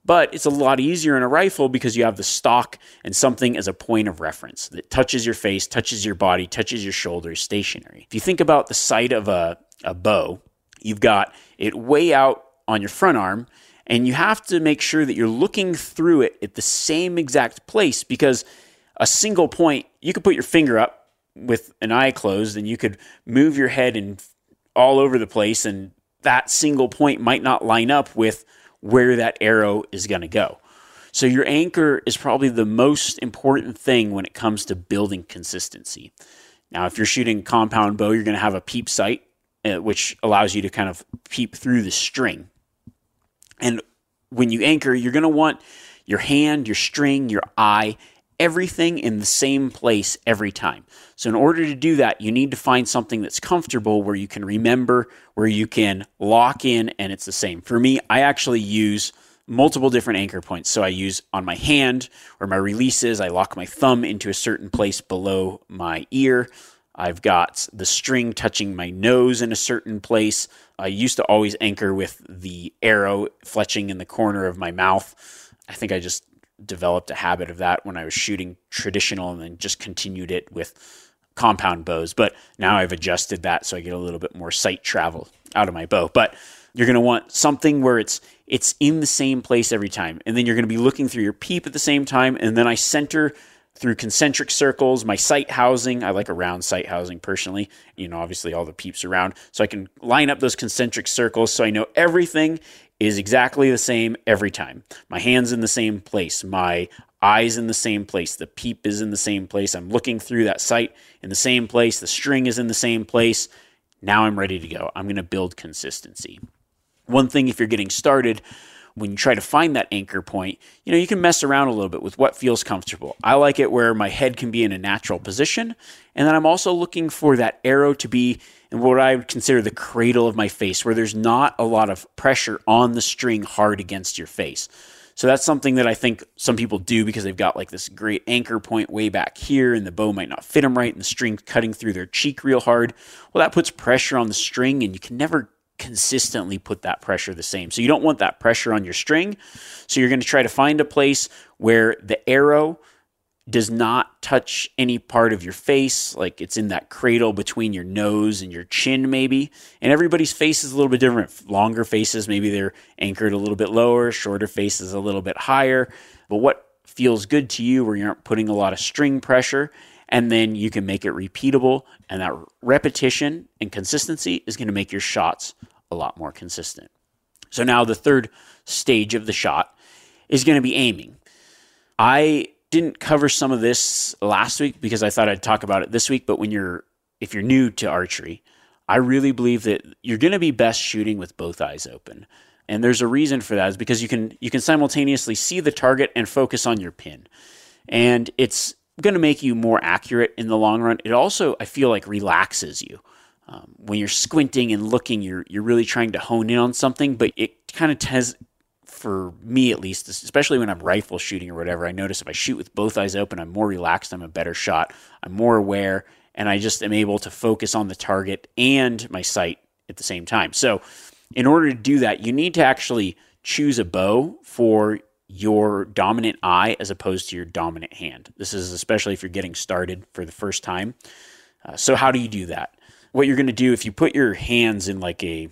But 0.06 0.34
it's 0.34 0.44
a 0.44 0.50
lot 0.50 0.80
easier 0.80 1.16
in 1.16 1.22
a 1.22 1.28
rifle 1.28 1.68
because 1.68 1.96
you 1.96 2.04
have 2.04 2.16
the 2.16 2.22
stock 2.22 2.78
and 3.04 3.16
something 3.16 3.56
as 3.56 3.68
a 3.68 3.72
point 3.72 4.06
of 4.06 4.20
reference 4.20 4.68
that 4.68 4.90
touches 4.90 5.24
your 5.24 5.34
face, 5.34 5.66
touches 5.66 6.04
your 6.04 6.14
body, 6.14 6.46
touches 6.46 6.84
your 6.84 6.92
shoulders, 6.92 7.40
stationary. 7.40 8.04
If 8.06 8.14
you 8.14 8.20
think 8.20 8.40
about 8.40 8.66
the 8.66 8.74
sight 8.74 9.12
of 9.12 9.28
a, 9.28 9.58
a 9.82 9.94
bow, 9.94 10.42
you've 10.80 11.00
got 11.00 11.34
it 11.56 11.74
way 11.74 12.12
out 12.12 12.44
on 12.68 12.82
your 12.82 12.90
front 12.90 13.16
arm, 13.16 13.46
and 13.86 14.06
you 14.06 14.14
have 14.14 14.44
to 14.46 14.60
make 14.60 14.80
sure 14.80 15.04
that 15.04 15.14
you're 15.14 15.28
looking 15.28 15.74
through 15.74 16.22
it 16.22 16.38
at 16.42 16.54
the 16.54 16.62
same 16.62 17.18
exact 17.18 17.66
place 17.66 18.04
because 18.04 18.44
a 18.96 19.06
single 19.06 19.48
point, 19.48 19.86
you 20.00 20.12
could 20.12 20.24
put 20.24 20.34
your 20.34 20.42
finger 20.42 20.78
up 20.78 21.08
with 21.34 21.72
an 21.80 21.92
eye 21.92 22.10
closed 22.10 22.56
and 22.56 22.68
you 22.68 22.76
could 22.76 22.98
move 23.26 23.56
your 23.56 23.68
head 23.68 23.96
and 23.96 24.22
all 24.76 24.98
over 24.98 25.18
the 25.18 25.26
place, 25.26 25.64
and 25.64 25.92
that 26.22 26.50
single 26.50 26.88
point 26.88 27.20
might 27.20 27.42
not 27.42 27.64
line 27.64 27.90
up 27.90 28.14
with 28.16 28.44
where 28.80 29.16
that 29.16 29.38
arrow 29.40 29.84
is 29.92 30.06
going 30.06 30.20
to 30.20 30.28
go. 30.28 30.58
So, 31.12 31.26
your 31.26 31.46
anchor 31.46 32.02
is 32.06 32.16
probably 32.16 32.48
the 32.48 32.64
most 32.64 33.18
important 33.20 33.78
thing 33.78 34.10
when 34.10 34.24
it 34.24 34.34
comes 34.34 34.64
to 34.64 34.74
building 34.74 35.22
consistency. 35.22 36.12
Now, 36.72 36.86
if 36.86 36.98
you're 36.98 37.06
shooting 37.06 37.44
compound 37.44 37.96
bow, 37.96 38.10
you're 38.10 38.24
going 38.24 38.34
to 38.34 38.40
have 38.40 38.54
a 38.54 38.60
peep 38.60 38.88
sight 38.88 39.22
uh, 39.64 39.80
which 39.80 40.16
allows 40.22 40.54
you 40.54 40.62
to 40.62 40.68
kind 40.68 40.88
of 40.88 41.04
peep 41.30 41.54
through 41.54 41.82
the 41.82 41.90
string. 41.90 42.48
And 43.60 43.80
when 44.30 44.50
you 44.50 44.62
anchor, 44.62 44.94
you're 44.94 45.12
going 45.12 45.22
to 45.22 45.28
want 45.28 45.60
your 46.04 46.18
hand, 46.18 46.68
your 46.68 46.74
string, 46.74 47.28
your 47.28 47.42
eye, 47.56 47.96
everything 48.38 48.98
in 48.98 49.18
the 49.18 49.26
same 49.26 49.70
place 49.70 50.16
every 50.26 50.52
time. 50.52 50.84
So, 51.16 51.28
in 51.28 51.34
order 51.34 51.64
to 51.64 51.74
do 51.74 51.96
that, 51.96 52.20
you 52.20 52.32
need 52.32 52.50
to 52.50 52.56
find 52.56 52.88
something 52.88 53.22
that's 53.22 53.40
comfortable 53.40 54.02
where 54.02 54.14
you 54.14 54.28
can 54.28 54.44
remember, 54.44 55.08
where 55.34 55.46
you 55.46 55.66
can 55.66 56.06
lock 56.18 56.64
in, 56.64 56.90
and 56.98 57.12
it's 57.12 57.24
the 57.24 57.32
same. 57.32 57.60
For 57.60 57.78
me, 57.78 58.00
I 58.10 58.20
actually 58.20 58.60
use 58.60 59.12
multiple 59.46 59.90
different 59.90 60.20
anchor 60.20 60.40
points. 60.40 60.70
So, 60.70 60.82
I 60.82 60.88
use 60.88 61.22
on 61.32 61.44
my 61.44 61.54
hand 61.54 62.08
where 62.38 62.48
my 62.48 62.56
releases, 62.56 63.20
I 63.20 63.28
lock 63.28 63.56
my 63.56 63.66
thumb 63.66 64.04
into 64.04 64.30
a 64.30 64.34
certain 64.34 64.70
place 64.70 65.00
below 65.00 65.60
my 65.68 66.06
ear. 66.10 66.48
I've 66.94 67.22
got 67.22 67.68
the 67.72 67.86
string 67.86 68.32
touching 68.32 68.76
my 68.76 68.90
nose 68.90 69.42
in 69.42 69.50
a 69.50 69.56
certain 69.56 70.00
place. 70.00 70.46
I 70.78 70.86
used 70.86 71.16
to 71.16 71.24
always 71.24 71.56
anchor 71.60 71.92
with 71.92 72.22
the 72.28 72.72
arrow 72.82 73.28
fletching 73.44 73.88
in 73.88 73.98
the 73.98 74.04
corner 74.04 74.46
of 74.46 74.58
my 74.58 74.70
mouth. 74.70 75.14
I 75.68 75.74
think 75.74 75.90
I 75.90 75.98
just 75.98 76.24
developed 76.64 77.10
a 77.10 77.14
habit 77.14 77.50
of 77.50 77.58
that 77.58 77.84
when 77.84 77.96
I 77.96 78.04
was 78.04 78.14
shooting 78.14 78.56
traditional 78.70 79.30
and 79.30 79.40
then 79.40 79.58
just 79.58 79.78
continued 79.78 80.30
it 80.30 80.50
with 80.52 80.74
compound 81.34 81.84
bows. 81.84 82.14
But 82.14 82.34
now 82.58 82.76
I've 82.76 82.92
adjusted 82.92 83.42
that 83.42 83.66
so 83.66 83.76
I 83.76 83.80
get 83.80 83.92
a 83.92 83.98
little 83.98 84.20
bit 84.20 84.34
more 84.34 84.50
sight 84.50 84.82
travel 84.82 85.28
out 85.54 85.68
of 85.68 85.74
my 85.74 85.86
bow. 85.86 86.10
But 86.12 86.34
you're 86.74 86.86
going 86.86 86.94
to 86.94 87.00
want 87.00 87.32
something 87.32 87.82
where 87.82 87.98
it's 87.98 88.20
it's 88.46 88.74
in 88.78 89.00
the 89.00 89.06
same 89.06 89.42
place 89.42 89.72
every 89.72 89.88
time. 89.88 90.20
And 90.26 90.36
then 90.36 90.44
you're 90.44 90.54
going 90.54 90.64
to 90.64 90.68
be 90.68 90.76
looking 90.76 91.08
through 91.08 91.22
your 91.22 91.32
peep 91.32 91.66
at 91.66 91.72
the 91.72 91.78
same 91.78 92.04
time 92.04 92.36
and 92.40 92.56
then 92.56 92.66
I 92.66 92.74
center 92.74 93.32
through 93.76 93.96
concentric 93.96 94.50
circles, 94.52 95.04
my 95.04 95.16
sight 95.16 95.50
housing. 95.50 96.04
I 96.04 96.10
like 96.10 96.28
a 96.28 96.32
round 96.32 96.64
sight 96.64 96.86
housing 96.86 97.18
personally. 97.18 97.68
You 97.96 98.06
know, 98.06 98.18
obviously 98.18 98.54
all 98.54 98.64
the 98.64 98.72
peeps 98.72 99.04
around. 99.04 99.34
So 99.50 99.64
I 99.64 99.66
can 99.66 99.88
line 100.00 100.30
up 100.30 100.38
those 100.40 100.54
concentric 100.54 101.08
circles 101.08 101.52
so 101.52 101.64
I 101.64 101.70
know 101.70 101.86
everything 101.96 102.60
is 103.00 103.18
exactly 103.18 103.70
the 103.70 103.78
same 103.78 104.16
every 104.26 104.50
time. 104.50 104.84
My 105.08 105.18
hands 105.18 105.52
in 105.52 105.60
the 105.60 105.68
same 105.68 106.00
place, 106.00 106.44
my 106.44 106.88
eyes 107.20 107.56
in 107.56 107.66
the 107.66 107.74
same 107.74 108.04
place, 108.06 108.36
the 108.36 108.46
peep 108.46 108.86
is 108.86 109.00
in 109.00 109.10
the 109.10 109.16
same 109.16 109.46
place. 109.46 109.74
I'm 109.74 109.88
looking 109.90 110.18
through 110.18 110.44
that 110.44 110.60
sight 110.60 110.94
in 111.22 111.28
the 111.28 111.34
same 111.34 111.66
place, 111.66 112.00
the 112.00 112.06
string 112.06 112.46
is 112.46 112.58
in 112.58 112.66
the 112.66 112.74
same 112.74 113.04
place. 113.04 113.48
Now 114.02 114.24
I'm 114.24 114.38
ready 114.38 114.58
to 114.58 114.68
go. 114.68 114.90
I'm 114.94 115.06
going 115.06 115.16
to 115.16 115.22
build 115.22 115.56
consistency. 115.56 116.38
One 117.06 117.28
thing 117.28 117.48
if 117.48 117.58
you're 117.58 117.66
getting 117.68 117.90
started, 117.90 118.42
when 118.94 119.10
you 119.10 119.16
try 119.16 119.34
to 119.34 119.40
find 119.40 119.74
that 119.74 119.88
anchor 119.90 120.22
point, 120.22 120.58
you 120.84 120.92
know, 120.92 120.98
you 120.98 121.06
can 121.06 121.20
mess 121.20 121.42
around 121.42 121.68
a 121.68 121.72
little 121.72 121.88
bit 121.88 122.02
with 122.02 122.16
what 122.16 122.36
feels 122.36 122.62
comfortable. 122.62 123.16
I 123.24 123.34
like 123.34 123.58
it 123.58 123.72
where 123.72 123.92
my 123.92 124.08
head 124.08 124.36
can 124.36 124.50
be 124.50 124.62
in 124.62 124.72
a 124.72 124.78
natural 124.78 125.18
position. 125.18 125.74
And 126.14 126.28
then 126.28 126.34
I'm 126.34 126.46
also 126.46 126.72
looking 126.72 127.10
for 127.10 127.36
that 127.36 127.58
arrow 127.64 127.92
to 127.94 128.08
be 128.08 128.38
in 128.70 128.80
what 128.80 129.00
I 129.00 129.16
would 129.16 129.28
consider 129.28 129.62
the 129.62 129.72
cradle 129.72 130.28
of 130.28 130.36
my 130.36 130.46
face, 130.46 130.84
where 130.84 130.94
there's 130.94 131.14
not 131.14 131.56
a 131.58 131.64
lot 131.64 131.90
of 131.90 132.06
pressure 132.14 132.60
on 132.66 132.92
the 132.92 133.02
string 133.02 133.42
hard 133.42 133.80
against 133.80 134.16
your 134.16 134.28
face. 134.28 134.68
So 135.16 135.26
that's 135.28 135.44
something 135.44 135.76
that 135.76 135.86
I 135.86 135.94
think 135.94 136.24
some 136.36 136.56
people 136.56 136.78
do 136.78 137.04
because 137.04 137.22
they've 137.22 137.36
got 137.36 137.56
like 137.56 137.70
this 137.70 137.88
great 137.88 138.24
anchor 138.26 138.58
point 138.58 138.90
way 138.90 139.08
back 139.08 139.38
here 139.38 139.72
and 139.72 139.86
the 139.86 139.92
bow 139.92 140.12
might 140.12 140.28
not 140.28 140.44
fit 140.44 140.62
them 140.62 140.76
right 140.76 140.92
and 140.92 141.00
the 141.00 141.04
string 141.04 141.36
cutting 141.36 141.72
through 141.72 141.92
their 141.92 142.06
cheek 142.06 142.42
real 142.42 142.60
hard. 142.60 142.94
Well, 143.32 143.44
that 143.44 143.52
puts 143.52 143.70
pressure 143.70 144.18
on 144.18 144.26
the 144.26 144.34
string 144.34 144.82
and 144.82 144.92
you 144.92 144.98
can 144.98 145.16
never 145.16 145.50
consistently 145.84 146.58
put 146.58 146.82
that 146.82 147.02
pressure 147.02 147.34
the 147.34 147.42
same. 147.42 147.70
So 147.70 147.82
you 147.82 147.88
don't 147.88 148.02
want 148.02 148.18
that 148.20 148.40
pressure 148.40 148.72
on 148.72 148.84
your 148.84 148.94
string. 148.94 149.36
So 149.86 150.00
you're 150.00 150.08
going 150.08 150.20
to 150.20 150.26
try 150.26 150.42
to 150.42 150.48
find 150.48 150.80
a 150.80 150.84
place 150.84 151.28
where 151.58 151.96
the 152.02 152.26
arrow 152.28 152.78
does 153.50 153.70
not 153.70 154.22
touch 154.22 154.70
any 154.78 154.98
part 154.98 155.34
of 155.34 155.44
your 155.44 155.52
face, 155.52 156.16
like 156.16 156.40
it's 156.40 156.56
in 156.56 156.68
that 156.68 156.88
cradle 156.88 157.34
between 157.34 157.74
your 157.74 157.84
nose 157.84 158.40
and 158.40 158.50
your 158.50 158.64
chin, 158.64 159.10
maybe. 159.10 159.50
And 159.82 159.92
everybody's 159.92 160.32
face 160.32 160.64
is 160.64 160.72
a 160.72 160.76
little 160.76 160.88
bit 160.88 161.00
different. 161.00 161.50
Longer 161.50 161.84
faces, 161.84 162.26
maybe 162.26 162.48
they're 162.48 162.72
anchored 162.98 163.34
a 163.34 163.36
little 163.36 163.56
bit 163.56 163.68
lower, 163.68 164.10
shorter 164.10 164.46
faces 164.46 164.94
a 164.94 165.00
little 165.00 165.20
bit 165.20 165.36
higher. 165.36 165.92
But 166.30 166.36
what 166.36 166.66
feels 166.86 167.26
good 167.26 167.50
to 167.50 167.62
you 167.62 167.84
where 167.84 167.96
you 167.96 168.06
aren't 168.06 168.24
putting 168.24 168.48
a 168.48 168.54
lot 168.54 168.72
of 168.72 168.78
string 168.78 169.20
pressure, 169.20 169.70
and 170.08 170.32
then 170.32 170.54
you 170.54 170.70
can 170.70 170.86
make 170.86 171.04
it 171.04 171.12
repeatable. 171.12 171.82
And 172.08 172.22
that 172.22 172.32
repetition 172.62 173.48
and 173.60 173.70
consistency 173.70 174.42
is 174.46 174.56
going 174.56 174.68
to 174.68 174.74
make 174.74 174.90
your 174.90 175.02
shots 175.02 175.54
a 175.94 175.96
lot 175.96 176.18
more 176.18 176.32
consistent. 176.32 176.90
So 177.50 177.62
now 177.62 177.84
the 177.84 177.94
third 177.94 178.30
stage 178.64 179.14
of 179.14 179.26
the 179.26 179.32
shot 179.32 179.74
is 180.28 180.44
going 180.44 180.56
to 180.56 180.62
be 180.62 180.74
aiming. 180.74 181.16
I 181.98 182.48
didn't 182.70 182.98
cover 182.98 183.28
some 183.28 183.52
of 183.52 183.60
this 183.60 184.16
last 184.20 184.60
week 184.60 184.80
because 184.80 185.02
I 185.02 185.10
thought 185.10 185.28
I'd 185.28 185.42
talk 185.42 185.62
about 185.62 185.82
it 185.82 185.92
this 185.92 186.10
week, 186.10 186.26
but 186.26 186.38
when 186.38 186.50
you're 186.50 186.84
if 187.20 187.32
you're 187.32 187.42
new 187.42 187.70
to 187.70 187.88
archery, 187.88 188.42
I 188.88 188.96
really 188.96 189.30
believe 189.30 189.62
that 189.62 189.82
you're 190.02 190.18
going 190.18 190.32
to 190.32 190.38
be 190.38 190.50
best 190.50 190.80
shooting 190.80 191.16
with 191.16 191.36
both 191.36 191.60
eyes 191.60 191.86
open. 191.86 192.26
And 192.68 192.82
there's 192.82 193.00
a 193.00 193.06
reason 193.06 193.40
for 193.40 193.54
that 193.54 193.68
is 193.68 193.76
because 193.76 194.02
you 194.02 194.08
can 194.08 194.36
you 194.40 194.50
can 194.50 194.60
simultaneously 194.60 195.36
see 195.36 195.60
the 195.60 195.70
target 195.70 196.10
and 196.16 196.28
focus 196.28 196.66
on 196.66 196.80
your 196.80 196.90
pin. 196.90 197.26
And 197.88 198.30
it's 198.36 198.74
going 199.00 199.14
to 199.14 199.20
make 199.20 199.42
you 199.42 199.54
more 199.54 199.78
accurate 199.82 200.34
in 200.36 200.48
the 200.48 200.56
long 200.56 200.82
run. 200.82 200.98
It 201.04 201.12
also 201.12 201.56
I 201.60 201.66
feel 201.66 201.88
like 201.88 202.06
relaxes 202.06 202.82
you. 202.82 203.00
Um, 203.46 203.74
when 203.76 203.98
you're 203.98 204.08
squinting 204.08 204.72
and 204.72 204.88
looking, 204.88 205.20
you're 205.20 205.44
you're 205.48 205.62
really 205.62 205.84
trying 205.84 206.12
to 206.12 206.18
hone 206.18 206.50
in 206.50 206.58
on 206.58 206.72
something, 206.72 207.16
but 207.16 207.32
it 207.36 207.72
kind 207.72 207.92
of 207.92 208.02
has 208.08 208.36
for 209.04 209.34
me 209.42 209.70
at 209.70 209.80
least, 209.80 210.08
especially 210.08 210.58
when 210.58 210.70
I'm 210.70 210.78
rifle 210.78 211.18
shooting 211.18 211.50
or 211.50 211.54
whatever, 211.54 211.86
I 211.86 211.92
notice 211.92 212.22
if 212.22 212.28
I 212.28 212.32
shoot 212.32 212.56
with 212.56 212.74
both 212.74 212.96
eyes 212.96 213.14
open, 213.14 213.38
I'm 213.38 213.50
more 213.50 213.66
relaxed, 213.66 214.14
I'm 214.14 214.22
a 214.22 214.28
better 214.28 214.54
shot, 214.54 214.94
I'm 215.22 215.32
more 215.32 215.56
aware, 215.56 216.06
and 216.34 216.48
I 216.48 216.58
just 216.58 216.82
am 216.82 216.92
able 216.92 217.18
to 217.18 217.30
focus 217.30 217.74
on 217.74 217.88
the 217.88 217.94
target 217.94 218.48
and 218.56 219.08
my 219.10 219.20
sight 219.20 219.58
at 219.88 219.96
the 219.96 220.02
same 220.02 220.24
time. 220.24 220.52
So, 220.52 220.80
in 221.34 221.46
order 221.46 221.68
to 221.68 221.74
do 221.74 221.98
that, 221.98 222.24
you 222.24 222.32
need 222.32 222.54
to 222.54 222.64
actually 222.64 223.16
choose 223.42 223.78
a 223.78 223.84
bow 223.84 224.38
for 224.42 225.00
your 225.28 225.84
dominant 225.84 226.38
eye 226.42 226.76
as 226.80 226.90
opposed 226.90 227.28
to 227.30 227.36
your 227.36 227.44
dominant 227.44 227.92
hand. 227.92 228.32
This 228.36 228.54
is 228.54 228.72
especially 228.72 229.12
if 229.12 229.22
you're 229.22 229.30
getting 229.30 229.54
started 229.54 230.04
for 230.12 230.24
the 230.24 230.32
first 230.32 230.62
time. 230.62 230.94
Uh, 231.64 231.76
so, 231.76 231.96
how 231.96 232.10
do 232.10 232.18
you 232.18 232.28
do 232.28 232.46
that? 232.46 232.74
What 233.14 233.28
you're 233.28 233.36
going 233.36 233.46
to 233.46 233.52
do 233.52 233.72
if 233.72 233.84
you 233.84 233.92
put 233.92 234.16
your 234.16 234.34
hands 234.34 234.88
in 234.88 234.98
like 234.98 235.22
a 235.22 235.48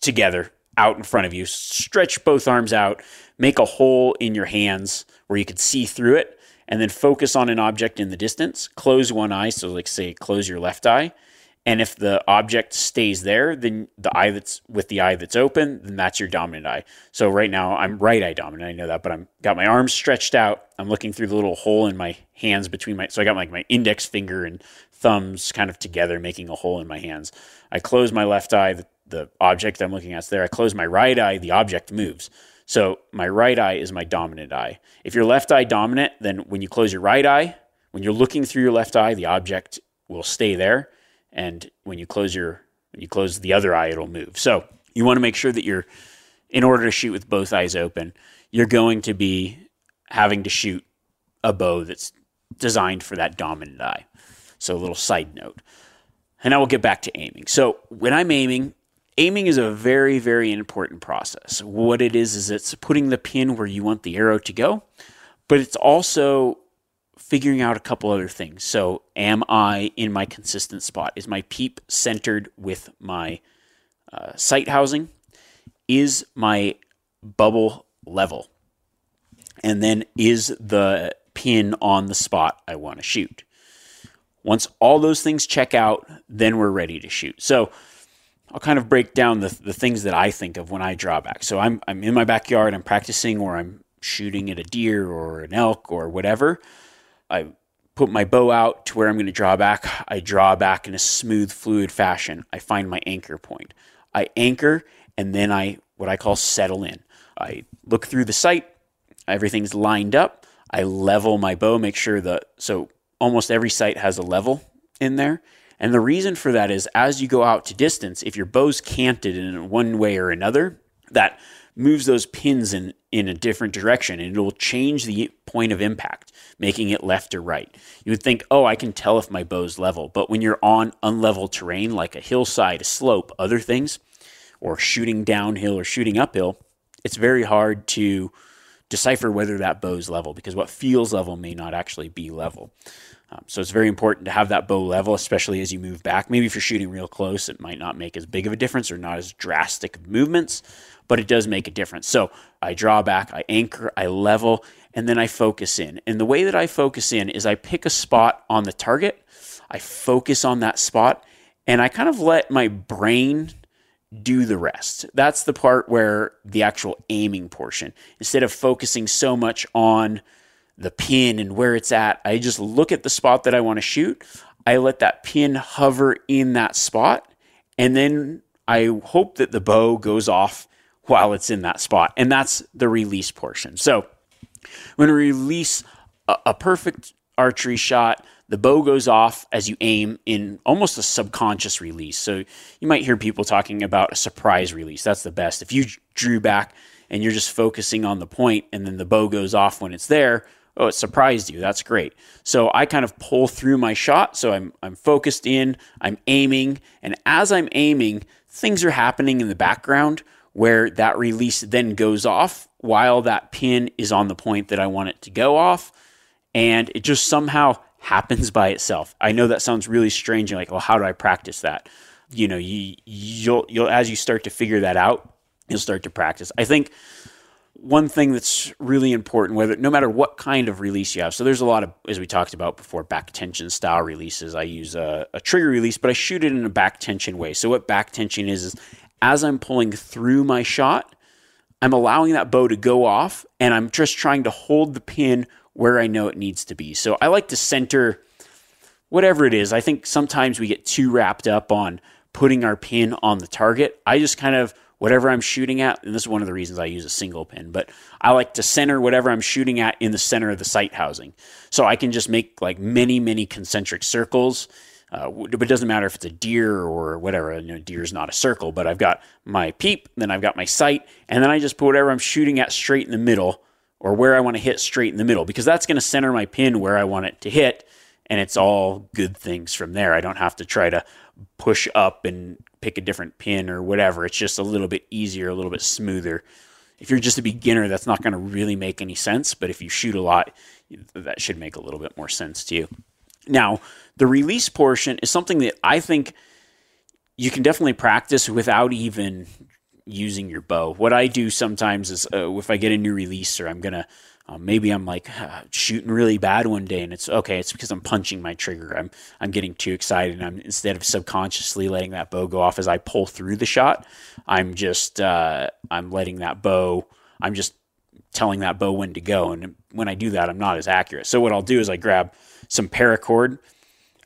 together 0.00 0.50
out 0.76 0.96
in 0.96 1.04
front 1.04 1.28
of 1.28 1.32
you. 1.32 1.46
Stretch 1.46 2.24
both 2.24 2.48
arms 2.48 2.72
out, 2.72 3.00
make 3.38 3.60
a 3.60 3.64
hole 3.64 4.14
in 4.18 4.34
your 4.34 4.46
hands 4.46 5.04
where 5.28 5.38
you 5.38 5.44
can 5.44 5.58
see 5.58 5.86
through 5.86 6.16
it, 6.16 6.36
and 6.66 6.80
then 6.80 6.88
focus 6.88 7.36
on 7.36 7.48
an 7.48 7.60
object 7.60 8.00
in 8.00 8.08
the 8.08 8.16
distance. 8.16 8.66
Close 8.66 9.12
one 9.12 9.30
eye, 9.30 9.50
so 9.50 9.68
like 9.68 9.86
say 9.86 10.12
close 10.12 10.48
your 10.48 10.58
left 10.58 10.84
eye. 10.84 11.12
And 11.64 11.80
if 11.80 11.94
the 11.94 12.20
object 12.26 12.72
stays 12.74 13.22
there, 13.22 13.54
then 13.54 13.86
the 13.96 14.10
eye 14.18 14.32
that's 14.32 14.60
with 14.68 14.88
the 14.88 15.00
eye 15.00 15.14
that's 15.14 15.36
open, 15.36 15.80
then 15.84 15.94
that's 15.94 16.18
your 16.18 16.28
dominant 16.28 16.66
eye. 16.66 16.82
So 17.12 17.28
right 17.28 17.50
now 17.50 17.76
I'm 17.76 17.98
right 17.98 18.24
eye 18.24 18.32
dominant. 18.32 18.68
I 18.68 18.72
know 18.72 18.88
that, 18.88 19.04
but 19.04 19.12
I'm 19.12 19.28
got 19.40 19.54
my 19.56 19.66
arms 19.66 19.92
stretched 19.92 20.34
out. 20.34 20.64
I'm 20.80 20.88
looking 20.88 21.12
through 21.12 21.28
the 21.28 21.36
little 21.36 21.54
hole 21.54 21.86
in 21.86 21.96
my 21.96 22.16
hands 22.32 22.66
between 22.66 22.96
my 22.96 23.06
so 23.06 23.22
I 23.22 23.24
got 23.24 23.36
like 23.36 23.52
my 23.52 23.64
index 23.68 24.04
finger 24.04 24.44
and 24.44 24.60
thumbs 25.02 25.52
kind 25.52 25.68
of 25.68 25.78
together, 25.78 26.18
making 26.18 26.48
a 26.48 26.54
hole 26.54 26.80
in 26.80 26.86
my 26.86 26.98
hands. 26.98 27.32
I 27.70 27.80
close 27.80 28.12
my 28.12 28.24
left 28.24 28.54
eye. 28.54 28.72
The 28.72 28.86
the 29.06 29.28
object 29.40 29.82
I'm 29.82 29.92
looking 29.92 30.14
at 30.14 30.20
is 30.20 30.28
there. 30.30 30.42
I 30.42 30.48
close 30.48 30.74
my 30.74 30.86
right 30.86 31.18
eye, 31.18 31.36
the 31.36 31.50
object 31.50 31.92
moves. 31.92 32.30
So 32.64 33.00
my 33.12 33.28
right 33.28 33.58
eye 33.58 33.74
is 33.74 33.92
my 33.92 34.04
dominant 34.04 34.52
eye. 34.52 34.78
If 35.04 35.14
your 35.14 35.26
left 35.26 35.52
eye 35.52 35.64
dominant, 35.64 36.14
then 36.20 36.38
when 36.48 36.62
you 36.62 36.68
close 36.68 36.92
your 36.92 37.02
right 37.02 37.26
eye, 37.26 37.56
when 37.90 38.02
you're 38.02 38.14
looking 38.14 38.44
through 38.44 38.62
your 38.62 38.72
left 38.72 38.96
eye, 38.96 39.12
the 39.12 39.26
object 39.26 39.80
will 40.08 40.22
stay 40.22 40.54
there. 40.54 40.88
And 41.30 41.70
when 41.84 41.98
you 41.98 42.06
close 42.06 42.34
your 42.34 42.62
when 42.92 43.02
you 43.02 43.08
close 43.08 43.40
the 43.40 43.52
other 43.52 43.74
eye, 43.74 43.88
it'll 43.88 44.06
move. 44.06 44.38
So 44.38 44.64
you 44.94 45.04
want 45.04 45.16
to 45.16 45.20
make 45.20 45.36
sure 45.36 45.52
that 45.52 45.64
you're 45.64 45.86
in 46.48 46.64
order 46.64 46.84
to 46.84 46.90
shoot 46.90 47.12
with 47.12 47.28
both 47.28 47.52
eyes 47.52 47.74
open, 47.74 48.12
you're 48.50 48.66
going 48.66 49.02
to 49.02 49.14
be 49.14 49.58
having 50.10 50.42
to 50.42 50.50
shoot 50.50 50.84
a 51.42 51.52
bow 51.52 51.84
that's 51.84 52.12
designed 52.58 53.02
for 53.02 53.16
that 53.16 53.36
dominant 53.36 53.80
eye. 53.80 54.06
So 54.62 54.76
a 54.76 54.78
little 54.78 54.94
side 54.94 55.34
note. 55.34 55.60
And 56.44 56.54
I 56.54 56.58
will 56.58 56.66
get 56.66 56.82
back 56.82 57.02
to 57.02 57.18
aiming. 57.18 57.46
So 57.46 57.78
when 57.88 58.12
I'm 58.12 58.30
aiming, 58.30 58.74
aiming 59.18 59.46
is 59.48 59.58
a 59.58 59.72
very, 59.72 60.18
very 60.18 60.52
important 60.52 61.00
process. 61.00 61.62
What 61.62 62.00
it 62.00 62.14
is, 62.14 62.34
is 62.34 62.50
it's 62.50 62.74
putting 62.76 63.08
the 63.08 63.18
pin 63.18 63.56
where 63.56 63.66
you 63.66 63.82
want 63.82 64.02
the 64.04 64.16
arrow 64.16 64.38
to 64.38 64.52
go, 64.52 64.82
but 65.48 65.58
it's 65.58 65.76
also 65.76 66.58
figuring 67.18 67.60
out 67.60 67.76
a 67.76 67.80
couple 67.80 68.10
other 68.10 68.28
things. 68.28 68.62
So, 68.64 69.02
am 69.16 69.42
I 69.48 69.92
in 69.96 70.12
my 70.12 70.26
consistent 70.26 70.82
spot? 70.82 71.12
Is 71.16 71.26
my 71.26 71.42
peep 71.48 71.80
centered 71.88 72.48
with 72.56 72.90
my 73.00 73.40
uh, 74.12 74.36
sight 74.36 74.68
housing? 74.68 75.08
Is 75.88 76.26
my 76.34 76.76
bubble 77.22 77.86
level? 78.06 78.48
And 79.62 79.82
then, 79.82 80.04
is 80.16 80.48
the 80.60 81.14
pin 81.34 81.74
on 81.80 82.06
the 82.06 82.14
spot 82.14 82.62
I 82.68 82.76
want 82.76 82.98
to 82.98 83.02
shoot? 83.02 83.44
Once 84.44 84.68
all 84.80 84.98
those 84.98 85.22
things 85.22 85.46
check 85.46 85.74
out, 85.74 86.06
then 86.28 86.56
we're 86.56 86.70
ready 86.70 86.98
to 87.00 87.08
shoot. 87.08 87.40
So, 87.40 87.70
I'll 88.52 88.60
kind 88.60 88.78
of 88.78 88.88
break 88.88 89.14
down 89.14 89.40
the, 89.40 89.48
the 89.48 89.72
things 89.72 90.02
that 90.02 90.12
I 90.12 90.30
think 90.30 90.58
of 90.58 90.70
when 90.70 90.82
I 90.82 90.94
draw 90.94 91.20
back. 91.20 91.42
So 91.42 91.58
I'm, 91.58 91.80
I'm 91.88 92.04
in 92.04 92.12
my 92.12 92.24
backyard, 92.24 92.74
I'm 92.74 92.82
practicing, 92.82 93.40
or 93.40 93.56
I'm 93.56 93.82
shooting 94.00 94.50
at 94.50 94.58
a 94.58 94.62
deer 94.62 95.10
or 95.10 95.40
an 95.40 95.54
elk 95.54 95.90
or 95.90 96.08
whatever. 96.08 96.60
I 97.30 97.46
put 97.94 98.10
my 98.10 98.24
bow 98.24 98.50
out 98.50 98.86
to 98.86 98.98
where 98.98 99.08
I'm 99.08 99.16
going 99.16 99.26
to 99.26 99.32
draw 99.32 99.56
back. 99.56 99.86
I 100.06 100.20
draw 100.20 100.54
back 100.54 100.86
in 100.86 100.94
a 100.94 100.98
smooth, 100.98 101.50
fluid 101.50 101.90
fashion. 101.90 102.44
I 102.52 102.58
find 102.58 102.90
my 102.90 103.00
anchor 103.06 103.38
point. 103.38 103.72
I 104.14 104.28
anchor 104.36 104.84
and 105.16 105.34
then 105.34 105.50
I, 105.50 105.78
what 105.96 106.10
I 106.10 106.18
call 106.18 106.36
settle 106.36 106.84
in. 106.84 107.02
I 107.38 107.64
look 107.86 108.06
through 108.06 108.26
the 108.26 108.32
sight, 108.34 108.68
everything's 109.26 109.74
lined 109.74 110.14
up. 110.14 110.46
I 110.70 110.82
level 110.82 111.38
my 111.38 111.54
bow, 111.54 111.78
make 111.78 111.96
sure 111.96 112.20
that, 112.20 112.44
so 112.58 112.88
almost 113.22 113.52
every 113.52 113.70
sight 113.70 113.96
has 113.96 114.18
a 114.18 114.22
level 114.22 114.60
in 115.00 115.14
there. 115.14 115.40
And 115.78 115.94
the 115.94 116.00
reason 116.00 116.34
for 116.34 116.50
that 116.50 116.72
is 116.72 116.88
as 116.92 117.22
you 117.22 117.28
go 117.28 117.44
out 117.44 117.64
to 117.66 117.74
distance, 117.74 118.24
if 118.24 118.36
your 118.36 118.46
bow's 118.46 118.80
canted 118.80 119.36
in 119.36 119.70
one 119.70 119.96
way 119.96 120.18
or 120.18 120.30
another, 120.30 120.80
that 121.12 121.38
moves 121.76 122.04
those 122.06 122.26
pins 122.26 122.74
in, 122.74 122.92
in 123.12 123.28
a 123.28 123.34
different 123.34 123.72
direction 123.72 124.18
and 124.18 124.36
it 124.36 124.40
will 124.40 124.50
change 124.50 125.04
the 125.04 125.30
point 125.46 125.70
of 125.70 125.80
impact, 125.80 126.32
making 126.58 126.90
it 126.90 127.04
left 127.04 127.32
or 127.32 127.40
right. 127.40 127.72
You 128.04 128.10
would 128.10 128.24
think, 128.24 128.42
oh, 128.50 128.64
I 128.64 128.74
can 128.74 128.92
tell 128.92 129.20
if 129.20 129.30
my 129.30 129.44
bow's 129.44 129.78
level. 129.78 130.08
But 130.08 130.28
when 130.28 130.42
you're 130.42 130.58
on 130.60 130.92
unlevel 131.00 131.50
terrain 131.50 131.92
like 131.92 132.16
a 132.16 132.20
hillside, 132.20 132.80
a 132.80 132.84
slope, 132.84 133.30
other 133.38 133.60
things, 133.60 134.00
or 134.60 134.76
shooting 134.76 135.22
downhill 135.22 135.78
or 135.78 135.84
shooting 135.84 136.18
uphill, 136.18 136.58
it's 137.04 137.16
very 137.16 137.44
hard 137.44 137.86
to 137.88 138.32
decipher 138.92 139.32
whether 139.32 139.56
that 139.56 139.80
bow's 139.80 140.10
level 140.10 140.34
because 140.34 140.54
what 140.54 140.68
feels 140.68 141.14
level 141.14 141.34
may 141.34 141.54
not 141.54 141.72
actually 141.72 142.10
be 142.10 142.30
level. 142.30 142.70
Um, 143.30 143.42
so 143.46 143.62
it's 143.62 143.70
very 143.70 143.88
important 143.88 144.26
to 144.26 144.30
have 144.30 144.50
that 144.50 144.68
bow 144.68 144.82
level, 144.82 145.14
especially 145.14 145.62
as 145.62 145.72
you 145.72 145.78
move 145.78 146.02
back. 146.02 146.28
Maybe 146.28 146.44
if 146.44 146.54
you're 146.54 146.60
shooting 146.60 146.90
real 146.90 147.08
close, 147.08 147.48
it 147.48 147.58
might 147.58 147.78
not 147.78 147.96
make 147.96 148.18
as 148.18 148.26
big 148.26 148.46
of 148.46 148.52
a 148.52 148.56
difference 148.56 148.92
or 148.92 148.98
not 148.98 149.16
as 149.16 149.32
drastic 149.32 150.06
movements, 150.06 150.62
but 151.08 151.18
it 151.18 151.26
does 151.26 151.48
make 151.48 151.66
a 151.66 151.70
difference. 151.70 152.06
So 152.06 152.30
I 152.60 152.74
draw 152.74 153.00
back, 153.00 153.32
I 153.32 153.44
anchor, 153.48 153.90
I 153.96 154.08
level, 154.08 154.62
and 154.92 155.08
then 155.08 155.16
I 155.16 155.26
focus 155.26 155.78
in. 155.78 156.02
And 156.06 156.20
the 156.20 156.26
way 156.26 156.44
that 156.44 156.54
I 156.54 156.66
focus 156.66 157.14
in 157.14 157.30
is 157.30 157.46
I 157.46 157.54
pick 157.54 157.86
a 157.86 157.90
spot 157.90 158.44
on 158.50 158.64
the 158.64 158.74
target, 158.74 159.24
I 159.70 159.78
focus 159.78 160.44
on 160.44 160.60
that 160.60 160.78
spot, 160.78 161.24
and 161.66 161.80
I 161.80 161.88
kind 161.88 162.10
of 162.10 162.20
let 162.20 162.50
my 162.50 162.68
brain 162.68 163.52
do 164.20 164.44
the 164.44 164.58
rest. 164.58 165.06
That's 165.14 165.44
the 165.44 165.52
part 165.52 165.88
where 165.88 166.32
the 166.44 166.62
actual 166.62 167.02
aiming 167.08 167.48
portion, 167.48 167.94
instead 168.18 168.42
of 168.42 168.52
focusing 168.52 169.06
so 169.06 169.36
much 169.36 169.66
on 169.74 170.20
the 170.76 170.90
pin 170.90 171.38
and 171.38 171.56
where 171.56 171.74
it's 171.74 171.92
at, 171.92 172.20
I 172.24 172.38
just 172.38 172.58
look 172.58 172.92
at 172.92 173.02
the 173.02 173.10
spot 173.10 173.44
that 173.44 173.54
I 173.54 173.60
want 173.60 173.76
to 173.78 173.82
shoot. 173.82 174.22
I 174.66 174.76
let 174.76 174.98
that 175.00 175.22
pin 175.22 175.54
hover 175.54 176.16
in 176.28 176.52
that 176.54 176.76
spot, 176.76 177.32
and 177.78 177.96
then 177.96 178.42
I 178.68 179.00
hope 179.04 179.36
that 179.36 179.52
the 179.52 179.60
bow 179.60 179.98
goes 179.98 180.28
off 180.28 180.68
while 181.04 181.32
it's 181.32 181.50
in 181.50 181.62
that 181.62 181.80
spot. 181.80 182.12
And 182.16 182.30
that's 182.30 182.62
the 182.74 182.88
release 182.88 183.30
portion. 183.30 183.76
So 183.76 184.06
when 184.96 185.08
we 185.08 185.14
release 185.14 185.82
a, 186.28 186.36
a 186.46 186.54
perfect 186.54 187.12
archery 187.36 187.76
shot, 187.76 188.24
the 188.52 188.58
bow 188.58 188.82
goes 188.82 189.08
off 189.08 189.46
as 189.50 189.66
you 189.66 189.78
aim 189.80 190.18
in 190.26 190.58
almost 190.66 190.98
a 190.98 191.02
subconscious 191.02 191.80
release. 191.80 192.18
So 192.18 192.44
you 192.80 192.86
might 192.86 193.02
hear 193.02 193.16
people 193.16 193.44
talking 193.44 193.82
about 193.82 194.12
a 194.12 194.16
surprise 194.16 194.74
release. 194.74 195.02
That's 195.02 195.22
the 195.22 195.32
best. 195.32 195.62
If 195.62 195.72
you 195.72 195.86
drew 196.12 196.38
back 196.38 196.74
and 197.08 197.22
you're 197.22 197.32
just 197.32 197.50
focusing 197.50 198.04
on 198.04 198.18
the 198.18 198.26
point 198.26 198.66
and 198.70 198.86
then 198.86 198.98
the 198.98 199.06
bow 199.06 199.30
goes 199.30 199.54
off 199.54 199.80
when 199.80 199.94
it's 199.94 200.06
there, 200.06 200.44
oh, 200.76 200.88
it 200.88 200.92
surprised 200.92 201.48
you. 201.48 201.60
That's 201.60 201.82
great. 201.82 202.12
So 202.42 202.70
I 202.74 202.84
kind 202.84 203.06
of 203.06 203.18
pull 203.18 203.48
through 203.48 203.78
my 203.78 203.94
shot. 203.94 204.36
So 204.36 204.52
I'm, 204.52 204.74
I'm 204.82 204.96
focused 204.96 205.46
in, 205.46 205.78
I'm 206.02 206.18
aiming. 206.26 206.78
And 207.02 207.16
as 207.24 207.52
I'm 207.52 207.70
aiming, 207.72 208.22
things 208.50 208.84
are 208.84 208.90
happening 208.90 209.40
in 209.40 209.48
the 209.48 209.54
background 209.54 210.24
where 210.52 210.90
that 210.90 211.16
release 211.16 211.62
then 211.62 211.94
goes 211.94 212.26
off 212.26 212.68
while 212.80 213.22
that 213.22 213.50
pin 213.50 213.88
is 213.96 214.12
on 214.12 214.28
the 214.28 214.34
point 214.34 214.68
that 214.68 214.78
I 214.78 214.88
want 214.88 215.08
it 215.08 215.22
to 215.22 215.30
go 215.30 215.56
off. 215.56 215.90
And 216.54 216.92
it 216.94 217.00
just 217.00 217.26
somehow 217.28 217.76
happens 218.02 218.50
by 218.50 218.68
itself. 218.68 219.14
I 219.20 219.32
know 219.32 219.46
that 219.46 219.62
sounds 219.62 219.88
really 219.88 220.10
strange. 220.10 220.50
You're 220.50 220.60
like, 220.60 220.70
well, 220.70 220.80
how 220.80 220.98
do 220.98 221.04
I 221.04 221.12
practice 221.12 221.60
that? 221.60 221.88
You 222.30 222.48
know, 222.48 222.56
you, 222.56 222.96
you'll, 223.04 223.64
you'll, 223.68 223.88
as 223.88 224.10
you 224.10 224.16
start 224.16 224.44
to 224.44 224.50
figure 224.50 224.80
that 224.80 224.96
out, 224.96 225.32
you'll 225.68 225.78
start 225.78 226.02
to 226.02 226.10
practice. 226.10 226.50
I 226.58 226.64
think 226.64 226.90
one 227.74 228.08
thing 228.08 228.32
that's 228.32 228.72
really 228.78 229.12
important, 229.12 229.56
whether 229.56 229.76
no 229.76 229.88
matter 229.88 230.08
what 230.08 230.36
kind 230.36 230.68
of 230.68 230.80
release 230.80 231.14
you 231.14 231.22
have. 231.22 231.32
So 231.34 231.44
there's 231.44 231.60
a 231.60 231.64
lot 231.64 231.84
of, 231.84 231.92
as 232.08 232.18
we 232.18 232.26
talked 232.26 232.54
about 232.54 232.76
before, 232.76 233.04
back 233.04 233.30
tension 233.30 233.70
style 233.70 234.02
releases. 234.02 234.54
I 234.54 234.62
use 234.62 234.94
a, 234.94 235.26
a 235.32 235.40
trigger 235.40 235.68
release, 235.68 235.96
but 235.96 236.10
I 236.10 236.12
shoot 236.12 236.42
it 236.42 236.52
in 236.52 236.64
a 236.64 236.70
back 236.70 236.98
tension 236.98 237.38
way. 237.38 237.54
So 237.54 237.68
what 237.68 237.86
back 237.86 238.10
tension 238.10 238.48
is 238.48 238.64
is 238.64 238.76
as 239.20 239.44
I'm 239.44 239.58
pulling 239.58 239.92
through 239.92 240.44
my 240.44 240.62
shot, 240.62 241.14
I'm 241.80 241.92
allowing 241.92 242.32
that 242.32 242.50
bow 242.50 242.68
to 242.68 242.76
go 242.76 243.04
off, 243.04 243.44
and 243.58 243.74
I'm 243.74 243.90
just 243.90 244.16
trying 244.16 244.44
to 244.44 244.50
hold 244.50 244.94
the 244.94 245.00
pin 245.00 245.46
where 245.74 245.98
I 245.98 246.06
know 246.06 246.28
it 246.28 246.36
needs 246.36 246.64
to 246.66 246.74
be. 246.74 246.94
So 246.94 247.16
I 247.20 247.28
like 247.28 247.48
to 247.48 247.56
center 247.56 248.20
whatever 249.08 249.44
it 249.44 249.54
is. 249.54 249.72
I 249.72 249.80
think 249.80 250.06
sometimes 250.06 250.58
we 250.58 250.66
get 250.66 250.84
too 250.84 251.10
wrapped 251.10 251.46
up 251.46 251.72
on 251.72 252.00
putting 252.32 252.64
our 252.64 252.76
pin 252.76 253.14
on 253.22 253.38
the 253.38 253.46
target. 253.46 254.00
I 254.06 254.18
just 254.18 254.38
kind 254.38 254.54
of 254.54 254.74
whatever 254.98 255.28
I'm 255.28 255.40
shooting 255.40 255.80
at, 255.80 256.02
and 256.04 256.14
this 256.14 256.22
is 256.22 256.28
one 256.28 256.42
of 256.42 256.46
the 256.46 256.52
reasons 256.52 256.78
I 256.78 256.84
use 256.84 257.04
a 257.04 257.10
single 257.10 257.44
pin, 257.44 257.72
but 257.72 257.90
I 258.20 258.30
like 258.30 258.54
to 258.54 258.62
center 258.62 259.00
whatever 259.00 259.30
I'm 259.30 259.40
shooting 259.40 259.80
at 259.80 259.96
in 260.00 260.12
the 260.12 260.18
center 260.18 260.50
of 260.50 260.58
the 260.58 260.64
sight 260.64 260.94
housing. 260.94 261.34
So 261.70 261.84
I 261.84 261.96
can 261.96 262.12
just 262.12 262.28
make 262.28 262.62
like 262.62 262.78
many, 262.78 263.18
many 263.18 263.44
concentric 263.44 264.02
circles. 264.02 264.68
Uh, 265.10 265.28
but 265.28 265.60
it 265.60 265.68
doesn't 265.68 265.88
matter 265.88 266.06
if 266.06 266.14
it's 266.14 266.24
a 266.24 266.30
deer 266.30 266.74
or 266.74 267.18
whatever. 267.18 267.52
You 267.58 267.72
know, 267.72 267.78
deer 267.78 268.02
is 268.02 268.14
not 268.14 268.30
a 268.30 268.32
circle, 268.32 268.72
but 268.72 268.86
I've 268.86 268.96
got 268.96 269.20
my 269.44 269.72
peep, 269.72 270.08
then 270.16 270.30
I've 270.30 270.40
got 270.40 270.56
my 270.56 270.64
sight, 270.64 271.02
and 271.28 271.42
then 271.42 271.50
I 271.50 271.58
just 271.58 271.76
put 271.76 271.84
whatever 271.84 272.10
I'm 272.10 272.18
shooting 272.18 272.60
at 272.60 272.72
straight 272.72 273.04
in 273.04 273.12
the 273.12 273.18
middle 273.18 273.60
or 274.02 274.14
where 274.14 274.34
I 274.34 274.40
want 274.40 274.56
to 274.56 274.62
hit 274.62 274.80
straight 274.80 275.12
in 275.12 275.16
the 275.16 275.24
middle 275.24 275.44
because 275.44 275.64
that's 275.64 275.86
going 275.86 275.96
to 275.96 276.02
center 276.02 276.32
my 276.32 276.44
pin 276.44 276.80
where 276.80 276.98
I 276.98 277.04
want 277.04 277.26
it 277.26 277.40
to 277.42 277.50
hit. 277.50 277.88
And 278.26 278.40
it's 278.40 278.56
all 278.56 279.08
good 279.14 279.36
things 279.36 279.74
from 279.74 279.92
there. 279.92 280.12
I 280.12 280.20
don't 280.20 280.38
have 280.38 280.56
to 280.56 280.64
try 280.64 280.90
to 280.90 281.04
push 281.56 281.86
up 281.94 282.24
and 282.24 282.56
pick 282.80 282.98
a 282.98 283.00
different 283.00 283.38
pin 283.38 283.70
or 283.70 283.80
whatever. 283.80 284.26
It's 284.26 284.36
just 284.36 284.58
a 284.58 284.64
little 284.64 284.88
bit 284.88 285.06
easier, 285.10 285.48
a 285.48 285.54
little 285.54 285.70
bit 285.70 285.82
smoother. 285.82 286.42
If 286.98 287.10
you're 287.10 287.20
just 287.20 287.38
a 287.38 287.42
beginner, 287.42 287.86
that's 287.86 288.06
not 288.06 288.22
going 288.22 288.32
to 288.32 288.38
really 288.38 288.74
make 288.74 289.00
any 289.00 289.14
sense. 289.14 289.54
But 289.54 289.70
if 289.70 289.80
you 289.80 289.88
shoot 289.88 290.16
a 290.16 290.20
lot, 290.20 290.52
that 291.14 291.40
should 291.40 291.58
make 291.58 291.76
a 291.76 291.80
little 291.80 292.00
bit 292.00 292.16
more 292.16 292.28
sense 292.28 292.64
to 292.64 292.74
you. 292.74 292.88
Now, 293.46 293.80
the 294.16 294.26
release 294.26 294.68
portion 294.68 295.18
is 295.22 295.30
something 295.30 295.58
that 295.58 295.78
I 295.84 296.00
think 296.00 296.32
you 297.36 297.50
can 297.50 297.62
definitely 297.62 297.92
practice 297.92 298.48
without 298.48 298.92
even 298.92 299.46
using 300.04 300.48
your 300.48 300.60
bow. 300.60 300.94
What 300.94 301.12
I 301.12 301.26
do 301.26 301.50
sometimes 301.50 302.10
is 302.10 302.26
uh, 302.32 302.56
if 302.58 302.70
I 302.70 302.76
get 302.76 302.92
a 302.92 302.98
new 302.98 303.14
release 303.14 303.60
or 303.60 303.68
I'm 303.68 303.80
to 303.82 304.06
um, 304.48 304.64
maybe 304.64 304.90
I'm 304.90 305.04
like 305.04 305.28
uh, 305.40 305.62
shooting 305.70 306.10
really 306.10 306.38
bad 306.38 306.66
one 306.66 306.84
day, 306.84 307.02
and 307.02 307.12
it's 307.12 307.28
okay. 307.28 307.58
It's 307.58 307.72
because 307.72 307.90
I'm 307.90 308.00
punching 308.00 308.42
my 308.42 308.54
trigger. 308.54 308.96
I'm 308.96 309.10
I'm 309.40 309.50
getting 309.50 309.74
too 309.74 309.92
excited. 309.92 310.34
And 310.34 310.44
I'm 310.44 310.60
instead 310.60 310.96
of 310.96 311.04
subconsciously 311.04 311.88
letting 311.88 312.10
that 312.12 312.30
bow 312.30 312.46
go 312.46 312.60
off 312.60 312.78
as 312.78 312.88
I 312.88 312.98
pull 312.98 313.26
through 313.26 313.56
the 313.56 313.66
shot, 313.66 314.06
I'm 314.46 314.74
just 314.74 315.20
uh, 315.20 315.68
I'm 315.90 316.10
letting 316.10 316.36
that 316.36 316.62
bow. 316.62 317.06
I'm 317.40 317.54
just 317.54 317.74
telling 318.32 318.60
that 318.60 318.78
bow 318.78 318.92
when 318.92 319.14
to 319.14 319.20
go. 319.20 319.52
And 319.52 319.74
when 319.92 320.08
I 320.08 320.14
do 320.14 320.30
that, 320.30 320.48
I'm 320.48 320.58
not 320.58 320.78
as 320.78 320.88
accurate. 320.88 321.26
So 321.26 321.40
what 321.40 321.52
I'll 321.52 321.62
do 321.62 321.80
is 321.80 321.90
I 321.90 321.96
grab 321.96 322.32
some 322.68 322.88
paracord, 322.88 323.58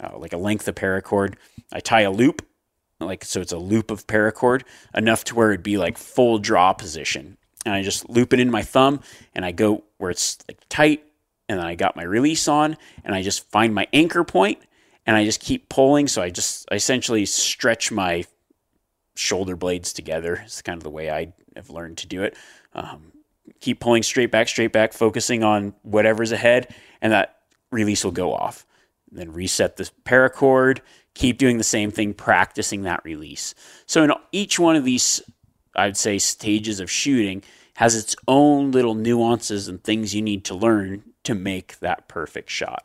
uh, 0.00 0.16
like 0.16 0.32
a 0.32 0.36
length 0.38 0.68
of 0.68 0.76
paracord. 0.76 1.34
I 1.72 1.80
tie 1.80 2.02
a 2.02 2.10
loop, 2.10 2.46
like 3.00 3.24
so 3.24 3.40
it's 3.40 3.52
a 3.52 3.58
loop 3.58 3.90
of 3.90 4.06
paracord 4.06 4.62
enough 4.94 5.24
to 5.24 5.34
where 5.34 5.52
it'd 5.52 5.62
be 5.62 5.76
like 5.76 5.98
full 5.98 6.38
draw 6.38 6.72
position 6.72 7.36
and 7.66 7.74
I 7.74 7.82
just 7.82 8.08
loop 8.08 8.32
it 8.32 8.40
in 8.40 8.50
my 8.50 8.62
thumb 8.62 9.00
and 9.34 9.44
I 9.44 9.52
go 9.52 9.84
where 9.98 10.10
it's 10.10 10.38
like 10.48 10.60
tight 10.68 11.02
and 11.48 11.58
then 11.58 11.66
I 11.66 11.74
got 11.74 11.96
my 11.96 12.04
release 12.04 12.48
on 12.48 12.76
and 13.04 13.14
I 13.14 13.22
just 13.22 13.50
find 13.50 13.74
my 13.74 13.88
anchor 13.92 14.24
point 14.24 14.60
and 15.04 15.16
I 15.16 15.24
just 15.24 15.40
keep 15.40 15.68
pulling. 15.68 16.08
So 16.08 16.22
I 16.22 16.30
just 16.30 16.66
I 16.70 16.76
essentially 16.76 17.26
stretch 17.26 17.90
my 17.90 18.24
shoulder 19.16 19.56
blades 19.56 19.92
together. 19.92 20.42
It's 20.44 20.62
kind 20.62 20.76
of 20.76 20.84
the 20.84 20.90
way 20.90 21.10
I 21.10 21.32
have 21.56 21.70
learned 21.70 21.98
to 21.98 22.06
do 22.06 22.22
it. 22.22 22.36
Um, 22.72 23.12
keep 23.60 23.80
pulling 23.80 24.02
straight 24.02 24.30
back, 24.30 24.48
straight 24.48 24.72
back, 24.72 24.92
focusing 24.92 25.42
on 25.42 25.74
whatever's 25.82 26.32
ahead, 26.32 26.74
and 27.00 27.12
that 27.12 27.36
release 27.70 28.04
will 28.04 28.12
go 28.12 28.32
off. 28.32 28.64
then 29.10 29.32
reset 29.32 29.76
the 29.76 29.90
paracord. 30.04 30.80
Keep 31.16 31.38
doing 31.38 31.56
the 31.58 31.64
same 31.64 31.90
thing, 31.90 32.12
practicing 32.14 32.82
that 32.82 33.02
release. 33.02 33.54
So 33.86 34.04
in 34.04 34.12
each 34.32 34.58
one 34.58 34.76
of 34.76 34.84
these 34.84 35.22
I'd 35.74 35.96
say 35.96 36.18
stages 36.18 36.80
of 36.80 36.90
shooting 36.90 37.42
has 37.74 37.94
its 37.94 38.16
own 38.26 38.70
little 38.70 38.94
nuances 38.94 39.68
and 39.68 39.82
things 39.82 40.14
you 40.14 40.22
need 40.22 40.44
to 40.46 40.54
learn 40.54 41.02
to 41.24 41.34
make 41.34 41.78
that 41.80 42.08
perfect 42.08 42.50
shot. 42.50 42.84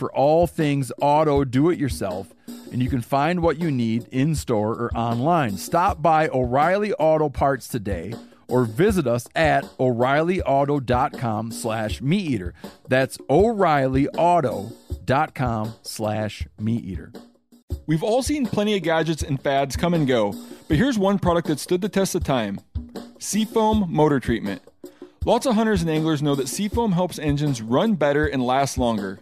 for 0.00 0.12
all 0.16 0.48
things 0.48 0.90
auto 1.00 1.44
do 1.44 1.70
it 1.70 1.78
yourself 1.78 2.34
and 2.72 2.82
you 2.82 2.88
can 2.88 3.02
find 3.02 3.42
what 3.42 3.60
you 3.60 3.70
need 3.70 4.08
in 4.10 4.34
store 4.34 4.72
or 4.72 4.90
online. 4.96 5.58
Stop 5.58 6.00
by 6.00 6.28
O'Reilly 6.28 6.94
Auto 6.94 7.28
Parts 7.28 7.68
today 7.68 8.14
or 8.48 8.64
visit 8.64 9.06
us 9.06 9.26
at 9.34 9.64
o'reillyauto.com 9.78 11.52
slash 11.52 12.00
meat 12.00 12.30
eater. 12.30 12.54
That's 12.88 13.18
o'reillyauto.com 13.28 15.74
slash 15.82 16.48
meat 16.58 16.84
eater. 16.84 17.12
We've 17.86 18.02
all 18.02 18.22
seen 18.22 18.46
plenty 18.46 18.74
of 18.76 18.82
gadgets 18.82 19.22
and 19.22 19.40
fads 19.40 19.76
come 19.76 19.94
and 19.94 20.08
go, 20.08 20.34
but 20.66 20.78
here's 20.78 20.98
one 20.98 21.18
product 21.18 21.48
that 21.48 21.60
stood 21.60 21.82
the 21.82 21.90
test 21.90 22.14
of 22.14 22.24
time 22.24 22.58
Seafoam 23.18 23.84
Motor 23.88 24.18
Treatment. 24.18 24.62
Lots 25.26 25.44
of 25.44 25.54
hunters 25.54 25.82
and 25.82 25.90
anglers 25.90 26.22
know 26.22 26.34
that 26.34 26.48
seafoam 26.48 26.92
helps 26.92 27.18
engines 27.18 27.60
run 27.60 27.94
better 27.94 28.26
and 28.26 28.42
last 28.42 28.78
longer. 28.78 29.18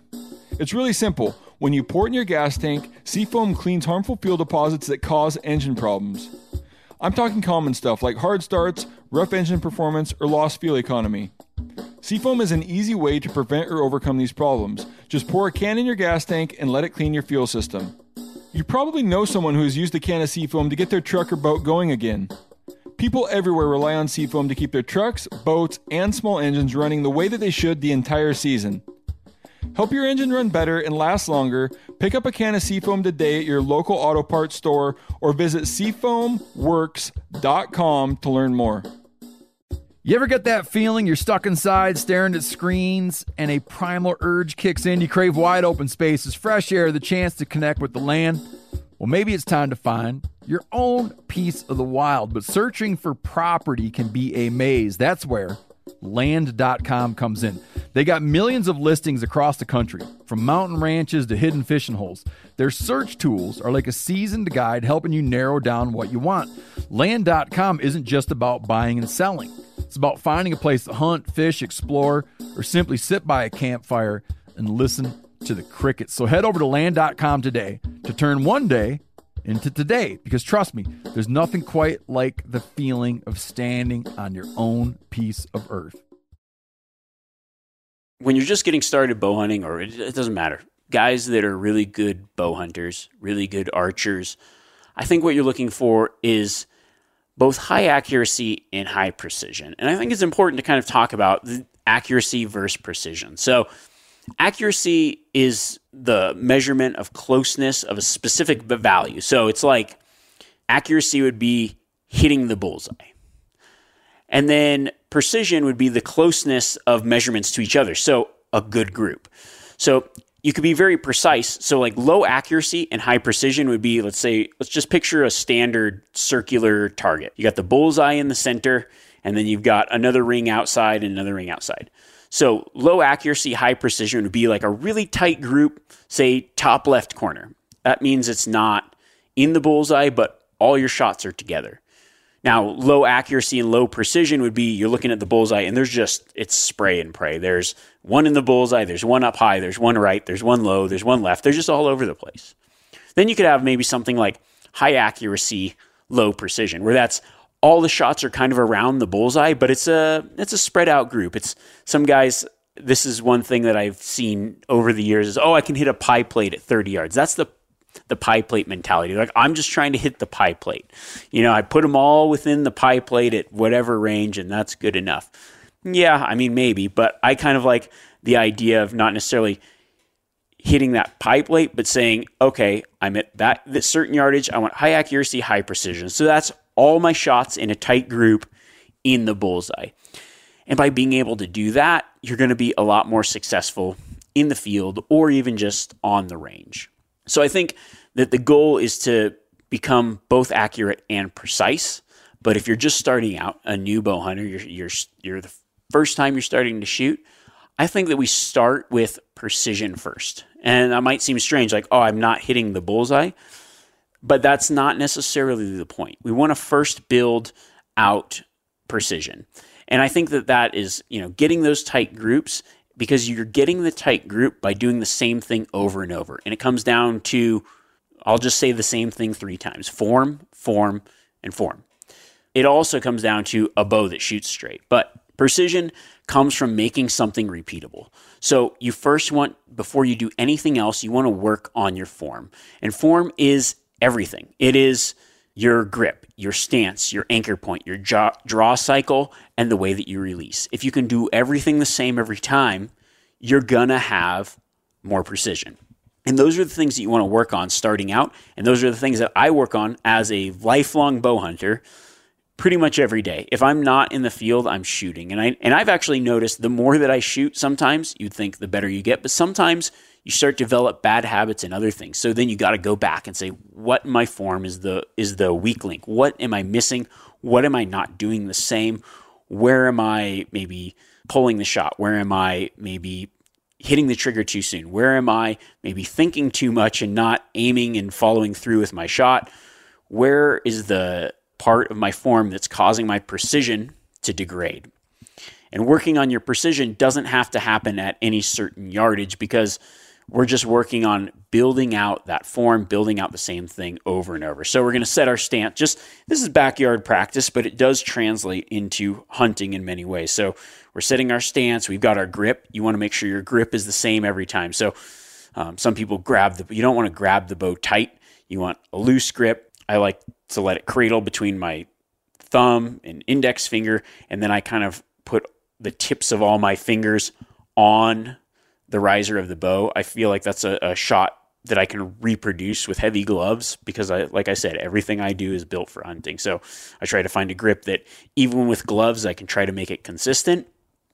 It's 0.59 0.75
really 0.75 0.93
simple. 0.93 1.37
When 1.59 1.73
you 1.73 1.85
pour 1.85 2.07
it 2.07 2.11
in 2.11 2.15
your 2.15 2.25
gas 2.25 2.59
tank, 2.59 2.91
seafoam 3.05 3.55
cleans 3.55 3.85
harmful 3.85 4.19
fuel 4.21 4.37
deposits 4.37 4.89
that 4.89 5.03
cause 5.03 5.39
engine 5.45 5.77
problems. 5.77 6.35
I'm 7.01 7.13
talking 7.13 7.43
common 7.43 7.75
stuff 7.75 8.03
like 8.03 8.17
hard 8.17 8.43
starts, 8.43 8.87
rough 9.13 9.33
engine 9.33 9.61
performance, 9.61 10.13
or 10.21 10.27
lost 10.27 10.61
fuel 10.61 10.77
economy. 10.77 11.31
Seafoam 12.01 12.41
is 12.41 12.51
an 12.51 12.65
easy 12.65 12.95
way 12.95 13.21
to 13.21 13.29
prevent 13.29 13.71
or 13.71 13.83
overcome 13.83 14.19
these 14.19 14.33
problems. 14.33 14.87
Just 15.09 15.29
pour 15.29 15.47
a 15.47 15.53
can 15.53 15.79
in 15.79 15.87
your 15.87 15.95
gas 15.95 16.25
tank 16.25 16.57
and 16.59 16.71
let 16.71 16.83
it 16.83 16.91
clean 16.91 17.15
your 17.15 17.23
fuel 17.23 17.47
system. 17.47 17.97
You 18.53 18.65
probably 18.65 19.05
know 19.05 19.25
someone 19.25 19.55
who 19.55 19.63
has 19.63 19.77
used 19.77 19.95
a 19.95 20.01
can 20.01 20.23
of 20.23 20.31
Seafoam 20.31 20.71
to 20.71 20.77
get 20.77 20.91
their 20.91 21.01
truck 21.01 21.33
or 21.33 21.37
boat 21.37 21.63
going 21.63 21.93
again. 21.93 22.29
People 22.97 23.29
everywhere 23.31 23.69
rely 23.69 23.95
on 23.95 24.09
Seafoam 24.09 24.49
to 24.49 24.55
keep 24.57 24.73
their 24.73 24.83
trucks, 24.83 25.29
boats, 25.45 25.79
and 25.91 26.13
small 26.13 26.41
engines 26.41 26.75
running 26.75 27.05
the 27.05 27.11
way 27.11 27.29
that 27.29 27.39
they 27.39 27.51
should 27.51 27.81
the 27.81 27.93
entire 27.93 28.35
season. 28.35 28.83
Help 29.79 29.93
your 29.93 30.05
engine 30.05 30.31
run 30.33 30.49
better 30.49 30.81
and 30.81 30.93
last 30.93 31.29
longer. 31.29 31.71
Pick 32.01 32.17
up 32.17 32.27
a 32.27 32.33
can 32.33 32.57
of 32.57 32.63
Seafoam 32.63 33.05
today 33.05 33.39
at 33.39 33.45
your 33.45 33.63
local 33.63 33.95
auto 33.95 34.25
parts 34.25 34.57
store 34.57 34.97
or 35.21 35.33
visit 35.33 35.63
seafoamworks.com 35.63 38.17
to 38.17 38.29
learn 38.29 38.57
more. 38.57 38.83
You 40.03 40.17
ever 40.17 40.27
get 40.27 40.43
that 40.43 40.67
feeling 40.67 41.07
you're 41.07 41.15
stuck 41.15 41.47
inside 41.47 41.97
staring 41.97 42.35
at 42.35 42.43
screens 42.43 43.25
and 43.39 43.53
a 43.53 43.61
primal 43.61 44.17
urge 44.19 44.57
kicks 44.57 44.85
in? 44.85 45.01
You 45.01 45.07
crave 45.07 45.37
wide 45.37 45.63
open 45.63 45.87
spaces, 45.87 46.35
fresh 46.35 46.73
air, 46.73 46.91
the 46.91 46.99
chance 46.99 47.37
to 47.37 47.47
connect 47.47 47.79
with 47.79 47.93
the 47.93 48.01
land? 48.01 48.41
Well, 48.99 49.07
maybe 49.07 49.33
it's 49.33 49.45
time 49.45 49.71
to 49.71 49.77
find 49.77 50.29
your 50.45 50.65
own 50.73 51.11
piece 51.29 51.63
of 51.63 51.77
the 51.77 51.85
wild, 51.85 52.35
but 52.35 52.43
searching 52.43 52.97
for 52.97 53.15
property 53.15 53.93
can 53.93 54.09
be 54.09 54.35
a 54.35 54.51
maze. 54.51 54.97
That's 54.97 55.25
where 55.25 55.57
land.com 56.01 57.15
comes 57.15 57.43
in. 57.43 57.61
They 57.93 58.05
got 58.05 58.23
millions 58.23 58.69
of 58.69 58.79
listings 58.79 59.23
across 59.23 59.57
the 59.57 59.65
country, 59.65 60.03
from 60.27 60.45
mountain 60.45 60.81
ranches 60.81 61.27
to 61.27 61.37
hidden 61.37 61.65
fishing 61.65 61.97
holes. 61.97 62.25
Their 62.57 62.71
search 62.71 63.19
tools 63.19 63.61
are 63.61 63.71
like 63.71 63.87
a 63.87 63.93
seasoned 63.93 64.51
guide 64.51 64.85
helping 64.85 65.13
you 65.13 65.23
narrow 65.23 65.61
down 65.61 65.93
what 65.93 66.13
you 66.13 66.19
want. 66.19 66.51
Land.com 66.91 67.81
isn't 67.81 68.05
just 68.05 68.31
about 68.31 68.67
buying 68.67 68.99
and 68.99 69.11
selling. 69.11 69.53
It's 69.79 69.97
about 69.97 70.21
finding 70.21 70.53
a 70.53 70.57
place 70.57 70.85
to 70.85 70.93
hunt, 70.93 71.33
fish, 71.33 71.63
explore, 71.63 72.25
or 72.57 72.63
simply 72.63 72.97
sit 72.97 73.27
by 73.27 73.45
a 73.45 73.51
campfire 73.51 74.23
and 74.57 74.69
listen 74.69 75.13
to 75.45 75.55
the 75.55 75.63
crickets. 75.63 76.15
So 76.15 76.27
head 76.27 76.45
over 76.45 76.59
to 76.59 76.67
land.com 76.67 77.43
today 77.43 77.81
to 78.05 78.13
turn 78.13 78.45
one 78.45 78.69
day 78.69 79.01
into 79.49 79.71
today 79.71 80.19
because 80.23 80.43
trust 80.43 80.75
me, 80.75 80.85
there's 81.15 81.29
nothing 81.29 81.63
quite 81.63 82.01
like 82.09 82.43
the 82.49 82.61
feeling 82.61 83.23
of 83.27 83.39
standing 83.39 84.07
on 84.17 84.35
your 84.35 84.47
own 84.57 84.99
piece 85.11 85.47
of 85.55 85.67
earth. 85.71 85.97
when 88.21 88.37
you're 88.37 88.45
just 88.45 88.65
getting 88.65 88.83
started 88.83 89.21
bow 89.21 89.37
hunting, 89.37 89.65
or 89.65 89.81
it, 89.81 89.99
it 89.99 90.15
doesn't 90.15 90.35
matter, 90.35 90.61
guys 90.91 91.27
that 91.27 91.45
are 91.45 91.57
really 91.57 91.85
good 91.85 92.27
bow 92.37 92.55
hunters, 92.55 93.09
really 93.21 93.47
good 93.47 93.71
archers, 93.73 94.37
I 94.97 95.05
think 95.05 95.23
what 95.23 95.35
you're 95.35 95.45
looking 95.45 95.71
for 95.71 96.11
is 96.23 96.67
both 97.37 97.57
high 97.57 97.87
accuracy 97.87 98.67
and 98.73 98.89
high 98.89 99.13
precision. 99.13 99.77
And 99.79 99.89
I 99.89 99.97
think 99.97 100.11
it's 100.11 100.23
important 100.23 100.59
to 100.59 100.65
kind 100.65 100.79
of 100.79 100.87
talk 100.87 101.13
about 101.13 101.45
the 101.45 101.65
accuracy 101.87 102.45
versus 102.45 102.77
precision. 102.77 103.37
So, 103.37 103.69
accuracy 104.39 105.21
is 105.35 105.79
the 105.93 106.35
measurement 106.37 106.97
of 106.97 107.13
closeness 107.13 107.83
of 107.83 107.99
a 107.99 108.03
specific 108.03 108.63
value. 108.63 109.21
So, 109.21 109.49
it's 109.49 109.63
like 109.63 109.99
accuracy 110.69 111.23
would 111.23 111.39
be 111.39 111.79
hitting 112.09 112.49
the 112.49 112.57
bullseye. 112.57 112.95
And 114.29 114.49
then 114.49 114.91
precision 115.11 115.65
would 115.65 115.79
be 115.79 115.89
the 115.89 116.01
closeness 116.01 116.77
of 116.87 117.05
measurements 117.05 117.53
to 117.53 117.61
each 117.61 117.77
other. 117.77 117.95
So 117.95 118.29
a 118.53 118.61
good 118.61 118.93
group. 118.93 119.29
So 119.77 120.09
you 120.43 120.53
could 120.53 120.63
be 120.63 120.75
very 120.75 120.99
precise. 120.99 121.59
So 121.65 121.81
like 121.81 121.97
low 121.97 122.25
accuracy 122.25 122.89
and 122.93 123.01
high 123.01 123.19
precision 123.19 123.69
would 123.69 123.83
be, 123.83 124.03
let's 124.03 124.19
say, 124.19 124.49
let's 124.59 124.71
just 124.71 124.91
picture 124.91 125.25
a 125.25 125.31
standard 125.31 126.03
circular 126.13 126.89
target. 126.89 127.33
You 127.37 127.45
got 127.45 127.57
the 127.57 127.63
bullseye 127.63 128.13
in 128.13 128.29
the 128.29 128.35
center, 128.35 128.89
and 129.25 129.37
then 129.37 129.47
you've 129.47 129.63
got 129.63 129.89
another 129.91 130.25
ring 130.25 130.49
outside 130.49 131.03
and 131.03 131.13
another 131.13 131.35
ring 131.35 131.51
outside. 131.51 131.91
So 132.31 132.71
low 132.75 133.01
accuracy, 133.01 133.55
high 133.55 133.75
precision 133.75 134.23
would 134.23 134.33
be 134.33 134.49
like 134.49 134.63
a 134.63 134.71
really 134.71 135.07
tight 135.07 135.41
group, 135.41 135.93
say 136.09 136.43
top 136.57 136.87
left 136.87 137.15
corner. 137.15 137.53
That 137.85 138.03
means 138.03 138.29
it's 138.29 138.47
not 138.47 138.95
in 139.35 139.53
the 139.53 139.61
bullseye, 139.61 140.11
but 140.11 140.43
all 140.59 140.77
your 140.77 140.89
shots 140.89 141.25
are 141.25 141.33
together. 141.33 141.81
Now, 142.45 142.65
low 142.65 143.05
accuracy 143.05 143.59
and 143.59 143.71
low 143.71 143.87
precision 143.87 144.43
would 144.43 144.55
be 144.55 144.75
you're 144.75 144.89
looking 144.89 145.11
at 145.11 145.21
the 145.21 145.27
bullseye 145.27 145.63
and 145.63 145.77
there's 145.77 145.91
just, 145.91 146.31
it's 146.35 146.55
spray 146.55 147.01
and 147.01 147.13
pray. 147.13 147.39
There's 147.39 147.75
one 148.03 148.27
in 148.27 148.33
the 148.33 148.43
bullseye, 148.43 148.85
there's 148.85 149.05
one 149.05 149.25
up 149.25 149.37
high, 149.37 149.61
there's 149.61 149.79
one 149.79 149.99
right, 149.99 150.25
there's 150.25 150.43
one 150.43 150.63
low, 150.63 150.87
there's 150.87 151.05
one 151.05 151.23
left. 151.23 151.43
They're 151.43 151.53
just 151.53 151.71
all 151.71 151.87
over 151.87 152.07
the 152.07 152.15
place. 152.15 152.55
Then 153.15 153.29
you 153.29 153.35
could 153.35 153.47
have 153.47 153.65
maybe 153.65 153.83
something 153.83 154.17
like 154.17 154.41
high 154.73 154.95
accuracy, 154.95 155.75
low 156.09 156.33
precision, 156.33 156.85
where 156.85 156.95
that's 156.95 157.21
all 157.61 157.81
the 157.81 157.89
shots 157.89 158.23
are 158.25 158.31
kind 158.31 158.53
of 158.53 158.59
around 158.59 158.99
the 158.99 159.07
bullseye, 159.07 159.55
but 159.55 159.71
it's 159.71 159.89
a 159.89 160.25
it's 160.37 160.53
a 160.53 160.59
spread 160.59 160.89
out 160.89 161.11
group. 161.11 161.37
It's 161.37 161.55
some 161.85 162.05
guys. 162.05 162.45
This 162.77 163.05
is 163.05 163.21
one 163.21 163.43
thing 163.43 163.63
that 163.63 163.77
I've 163.77 163.97
seen 163.97 164.59
over 164.69 164.93
the 164.93 165.03
years 165.03 165.27
is 165.27 165.39
oh 165.39 165.55
I 165.55 165.61
can 165.61 165.75
hit 165.75 165.89
a 165.89 165.95
pie 165.95 166.23
plate 166.23 166.55
at 166.55 166.63
30 166.63 166.93
yards. 166.93 167.15
That's 167.15 167.35
the 167.35 167.47
the 168.07 168.17
pie 168.17 168.43
plate 168.43 168.69
mentality. 168.69 169.15
Like 169.15 169.31
I'm 169.35 169.55
just 169.55 169.71
trying 169.71 169.93
to 169.93 169.99
hit 169.99 170.21
the 170.21 170.27
pie 170.27 170.55
plate. 170.55 170.93
You 171.31 171.43
know, 171.43 171.53
I 171.53 171.63
put 171.63 171.83
them 171.83 171.97
all 171.97 172.31
within 172.31 172.63
the 172.63 172.71
pie 172.71 173.01
plate 173.01 173.35
at 173.35 173.53
whatever 173.53 173.99
range, 173.99 174.39
and 174.39 174.51
that's 174.51 174.75
good 174.75 174.95
enough. 174.95 175.31
Yeah, 175.85 176.23
I 176.23 176.35
mean 176.35 176.55
maybe, 176.55 176.87
but 176.87 177.19
I 177.23 177.35
kind 177.35 177.57
of 177.57 177.65
like 177.65 177.91
the 178.23 178.37
idea 178.37 178.83
of 178.83 178.95
not 178.95 179.13
necessarily 179.13 179.61
hitting 180.59 180.93
that 180.93 181.19
pie 181.19 181.43
plate, 181.43 181.75
but 181.75 181.87
saying, 181.87 182.27
okay, 182.41 182.83
I'm 183.01 183.17
at 183.17 183.37
that 183.37 183.63
this 183.67 183.87
certain 183.87 184.15
yardage. 184.15 184.51
I 184.51 184.59
want 184.59 184.75
high 184.75 184.93
accuracy, 184.93 185.41
high 185.41 185.63
precision. 185.63 186.09
So 186.09 186.25
that's 186.25 186.53
all 186.79 187.01
my 187.01 187.13
shots 187.13 187.57
in 187.57 187.71
a 187.71 187.75
tight 187.75 188.09
group 188.09 188.49
in 189.03 189.25
the 189.25 189.35
bullseye. 189.35 189.89
And 190.67 190.77
by 190.77 190.91
being 190.91 191.13
able 191.15 191.37
to 191.37 191.47
do 191.47 191.73
that, 191.73 192.05
you're 192.23 192.37
going 192.37 192.51
to 192.51 192.57
be 192.57 192.73
a 192.79 192.85
lot 192.85 193.09
more 193.09 193.25
successful 193.25 193.97
in 194.35 194.49
the 194.49 194.55
field 194.55 195.05
or 195.09 195.29
even 195.31 195.57
just 195.57 195.95
on 196.05 196.29
the 196.29 196.37
range. 196.37 196.91
So 197.27 197.43
I 197.43 197.49
think 197.49 197.75
that 198.15 198.31
the 198.31 198.39
goal 198.39 198.79
is 198.79 199.01
to 199.01 199.35
become 199.71 200.21
both 200.29 200.53
accurate 200.53 201.05
and 201.11 201.35
precise. 201.35 202.01
But 202.43 202.57
if 202.57 202.69
you're 202.69 202.77
just 202.77 202.99
starting 202.99 203.37
out, 203.37 203.61
a 203.65 203.77
new 203.77 204.01
bow 204.01 204.21
hunter, 204.21 204.45
you're, 204.45 204.61
you're, 204.61 204.91
you're 205.23 205.41
the 205.41 205.53
first 205.91 206.17
time 206.17 206.35
you're 206.35 206.43
starting 206.43 206.81
to 206.81 206.87
shoot, 206.87 207.19
I 207.77 207.89
think 207.89 208.09
that 208.09 208.17
we 208.17 208.27
start 208.27 208.87
with 208.91 209.19
precision 209.35 209.97
first. 209.97 210.45
And 210.63 210.93
that 210.93 211.03
might 211.03 211.23
seem 211.23 211.39
strange, 211.41 211.73
like, 211.73 211.87
oh, 211.91 212.01
I'm 212.01 212.21
not 212.21 212.41
hitting 212.41 212.73
the 212.73 212.81
bullseye. 212.81 213.31
But 214.23 214.43
that's 214.43 214.71
not 214.71 214.99
necessarily 214.99 215.77
the 215.77 215.87
point. 215.87 216.19
We 216.23 216.33
want 216.33 216.51
to 216.51 216.57
first 216.57 217.09
build 217.09 217.53
out 217.97 218.43
precision. 218.89 219.47
And 219.87 220.03
I 220.03 220.09
think 220.09 220.31
that 220.31 220.49
that 220.49 220.75
is, 220.75 221.03
you 221.09 221.21
know, 221.21 221.29
getting 221.31 221.63
those 221.63 221.83
tight 221.83 222.15
groups 222.15 222.63
because 222.97 223.29
you're 223.29 223.45
getting 223.45 223.85
the 223.85 223.93
tight 223.93 224.29
group 224.29 224.61
by 224.61 224.75
doing 224.75 224.99
the 225.01 225.07
same 225.07 225.41
thing 225.41 225.67
over 225.73 226.03
and 226.03 226.13
over. 226.13 226.41
And 226.45 226.53
it 226.53 226.59
comes 226.59 226.85
down 226.85 227.21
to, 227.21 227.65
I'll 228.25 228.39
just 228.39 228.59
say 228.59 228.73
the 228.73 228.83
same 228.83 229.11
thing 229.11 229.33
three 229.33 229.57
times 229.57 229.89
form, 229.89 230.41
form, 230.53 231.03
and 231.43 231.55
form. 231.55 231.85
It 232.55 232.65
also 232.65 232.99
comes 233.01 233.23
down 233.23 233.45
to 233.45 233.71
a 233.77 233.85
bow 233.85 234.09
that 234.09 234.21
shoots 234.21 234.49
straight. 234.49 234.83
But 234.89 235.13
precision 235.37 235.93
comes 236.27 236.55
from 236.55 236.75
making 236.75 237.09
something 237.09 237.47
repeatable. 237.47 238.09
So 238.41 238.77
you 238.81 238.91
first 238.93 239.31
want, 239.31 239.57
before 239.75 240.05
you 240.05 240.17
do 240.17 240.31
anything 240.37 240.77
else, 240.77 241.05
you 241.05 241.13
want 241.13 241.27
to 241.27 241.31
work 241.31 241.71
on 241.75 241.97
your 241.97 242.07
form. 242.07 242.51
And 242.83 242.93
form 242.93 243.33
is 243.39 243.77
everything. 244.01 244.55
It 244.59 244.77
is 244.77 245.15
your 245.55 245.85
grip, 245.85 246.27
your 246.37 246.53
stance, 246.53 247.13
your 247.13 247.27
anchor 247.29 247.57
point, 247.57 247.83
your 247.85 247.97
draw 247.97 248.75
cycle, 248.77 249.33
and 249.57 249.71
the 249.71 249.77
way 249.77 249.93
that 249.93 250.09
you 250.09 250.21
release. 250.21 250.69
If 250.71 250.85
you 250.85 250.91
can 250.91 251.07
do 251.09 251.29
everything 251.33 251.79
the 251.79 251.87
same 251.87 252.19
every 252.19 252.37
time, 252.37 252.91
you're 253.41 253.61
gonna 253.61 253.99
have 253.99 254.57
more 255.03 255.25
precision. 255.25 255.77
And 256.27 256.39
those 256.39 256.59
are 256.59 256.65
the 256.65 256.71
things 256.71 256.97
that 256.97 257.03
you 257.03 257.11
want 257.11 257.23
to 257.23 257.27
work 257.27 257.55
on 257.55 257.71
starting 257.71 258.13
out. 258.13 258.35
And 258.57 258.67
those 258.67 258.85
are 258.85 258.91
the 258.91 258.97
things 258.97 259.19
that 259.19 259.33
I 259.35 259.51
work 259.51 259.75
on 259.75 259.97
as 260.05 260.31
a 260.31 260.51
lifelong 260.61 261.21
bow 261.21 261.39
hunter 261.39 261.83
pretty 262.59 262.77
much 262.77 262.99
every 262.99 263.23
day. 263.23 263.49
If 263.51 263.63
I'm 263.63 263.83
not 263.83 264.13
in 264.13 264.23
the 264.23 264.31
field, 264.31 264.67
I'm 264.67 264.83
shooting. 264.83 265.33
And 265.33 265.41
I 265.41 265.57
and 265.61 265.73
I've 265.73 265.89
actually 265.89 266.21
noticed 266.21 266.61
the 266.61 266.69
more 266.69 266.99
that 266.99 267.11
I 267.11 267.21
shoot, 267.21 267.57
sometimes 267.57 268.15
you'd 268.19 268.35
think 268.35 268.59
the 268.59 268.69
better 268.69 268.89
you 268.89 269.01
get, 269.01 269.23
but 269.23 269.31
sometimes 269.31 269.91
you 270.29 270.33
start 270.33 270.59
develop 270.59 271.01
bad 271.01 271.25
habits 271.25 271.65
and 271.65 271.73
other 271.73 271.91
things. 271.91 272.19
So 272.19 272.35
then 272.35 272.51
you 272.51 272.57
got 272.57 272.73
to 272.73 272.79
go 272.79 272.95
back 272.95 273.27
and 273.27 273.35
say, 273.35 273.49
what 273.49 274.05
in 274.05 274.11
my 274.11 274.27
form 274.27 274.67
is 274.67 274.81
the 274.81 275.05
is 275.17 275.37
the 275.37 275.55
weak 275.55 275.85
link? 275.85 276.07
What 276.07 276.39
am 276.39 276.53
I 276.53 276.63
missing? 276.63 277.07
What 277.41 277.65
am 277.65 277.75
I 277.75 277.85
not 277.85 278.19
doing 278.19 278.47
the 278.47 278.53
same? 278.53 279.03
Where 279.47 279.89
am 279.89 279.99
I 279.99 280.45
maybe 280.53 280.95
pulling 281.31 281.57
the 281.57 281.65
shot? 281.65 281.95
Where 281.97 282.13
am 282.17 282.31
I 282.31 282.69
maybe 282.77 283.31
hitting 283.79 284.07
the 284.07 284.15
trigger 284.15 284.45
too 284.45 284.61
soon? 284.61 284.91
Where 284.91 285.17
am 285.17 285.31
I 285.31 285.57
maybe 285.83 286.05
thinking 286.05 286.51
too 286.51 286.73
much 286.73 287.01
and 287.01 287.15
not 287.15 287.47
aiming 287.55 287.97
and 287.97 288.13
following 288.13 288.53
through 288.53 288.81
with 288.81 288.93
my 288.93 289.07
shot? 289.07 289.51
Where 290.09 290.59
is 290.59 290.89
the 290.89 291.33
part 291.57 291.91
of 291.91 291.97
my 291.97 292.13
form 292.13 292.51
that's 292.51 292.69
causing 292.69 293.07
my 293.07 293.19
precision 293.19 293.93
to 294.23 294.35
degrade? 294.35 294.93
And 295.73 295.87
working 295.87 296.19
on 296.19 296.29
your 296.29 296.41
precision 296.41 296.97
doesn't 296.99 297.27
have 297.27 297.51
to 297.53 297.61
happen 297.61 297.99
at 297.99 298.19
any 298.21 298.43
certain 298.43 298.91
yardage 298.91 299.39
because 299.39 299.79
we're 300.31 300.45
just 300.45 300.67
working 300.67 301.07
on 301.07 301.31
building 301.51 301.95
out 301.95 302.27
that 302.27 302.45
form, 302.45 302.85
building 302.85 303.19
out 303.19 303.33
the 303.33 303.39
same 303.39 303.67
thing 303.67 303.99
over 304.05 304.35
and 304.35 304.45
over. 304.45 304.63
So 304.63 304.83
we're 304.83 304.93
going 304.93 305.03
to 305.03 305.07
set 305.07 305.29
our 305.29 305.39
stance. 305.39 305.79
Just 305.79 305.99
this 306.27 306.43
is 306.43 306.49
backyard 306.49 307.05
practice, 307.05 307.49
but 307.49 307.65
it 307.65 307.77
does 307.77 308.03
translate 308.03 308.69
into 308.71 309.25
hunting 309.29 309.73
in 309.73 309.85
many 309.85 310.05
ways. 310.05 310.31
So 310.31 310.55
we're 310.93 311.01
setting 311.01 311.33
our 311.33 311.41
stance. 311.41 311.89
We've 311.89 312.01
got 312.01 312.19
our 312.19 312.27
grip. 312.27 312.67
You 312.73 312.83
want 312.83 312.95
to 312.95 312.99
make 312.99 313.13
sure 313.13 313.29
your 313.29 313.43
grip 313.43 313.75
is 313.75 313.87
the 313.87 313.93
same 313.93 314.25
every 314.25 314.47
time. 314.47 314.73
So 314.73 314.95
um, 315.55 315.79
some 315.79 315.95
people 315.95 316.19
grab 316.19 316.57
the. 316.57 316.75
You 316.75 316.83
don't 316.83 316.97
want 316.97 317.07
to 317.07 317.13
grab 317.13 317.49
the 317.49 317.57
bow 317.57 317.75
tight. 317.75 318.13
You 318.49 318.61
want 318.61 318.79
a 318.93 318.99
loose 318.99 319.31
grip. 319.31 319.73
I 319.89 319.97
like 319.97 320.21
to 320.51 320.61
let 320.61 320.77
it 320.77 320.85
cradle 320.85 321.21
between 321.21 321.59
my 321.59 321.87
thumb 322.39 323.01
and 323.05 323.25
index 323.27 323.67
finger, 323.67 324.03
and 324.29 324.43
then 324.43 324.51
I 324.51 324.61
kind 324.61 324.85
of 324.85 325.03
put 325.25 325.47
the 325.81 325.91
tips 325.91 326.33
of 326.33 326.43
all 326.43 326.59
my 326.59 326.77
fingers 326.77 327.33
on 327.77 328.37
the 328.89 329.01
riser 329.01 329.39
of 329.39 329.49
the 329.49 329.57
bow. 329.57 329.93
I 329.95 330.03
feel 330.03 330.29
like 330.29 330.43
that's 330.43 330.65
a, 330.65 330.79
a 330.83 330.95
shot 330.95 331.37
that 331.65 331.79
I 331.79 331.87
can 331.87 332.19
reproduce 332.21 332.89
with 332.89 332.99
heavy 332.99 333.25
gloves 333.25 333.77
because 333.85 334.11
I 334.11 334.25
like 334.25 334.49
I 334.49 334.55
said 334.55 334.77
everything 334.77 335.21
I 335.21 335.33
do 335.33 335.53
is 335.53 335.65
built 335.65 335.91
for 335.91 336.03
hunting. 336.05 336.39
So 336.39 336.61
I 337.01 337.07
try 337.07 337.23
to 337.23 337.29
find 337.29 337.51
a 337.51 337.55
grip 337.55 337.85
that 337.85 338.07
even 338.37 338.69
with 338.69 338.87
gloves 338.87 339.27
I 339.27 339.35
can 339.35 339.47
try 339.47 339.67
to 339.67 339.73
make 339.73 339.91
it 339.91 340.05
consistent. 340.05 340.67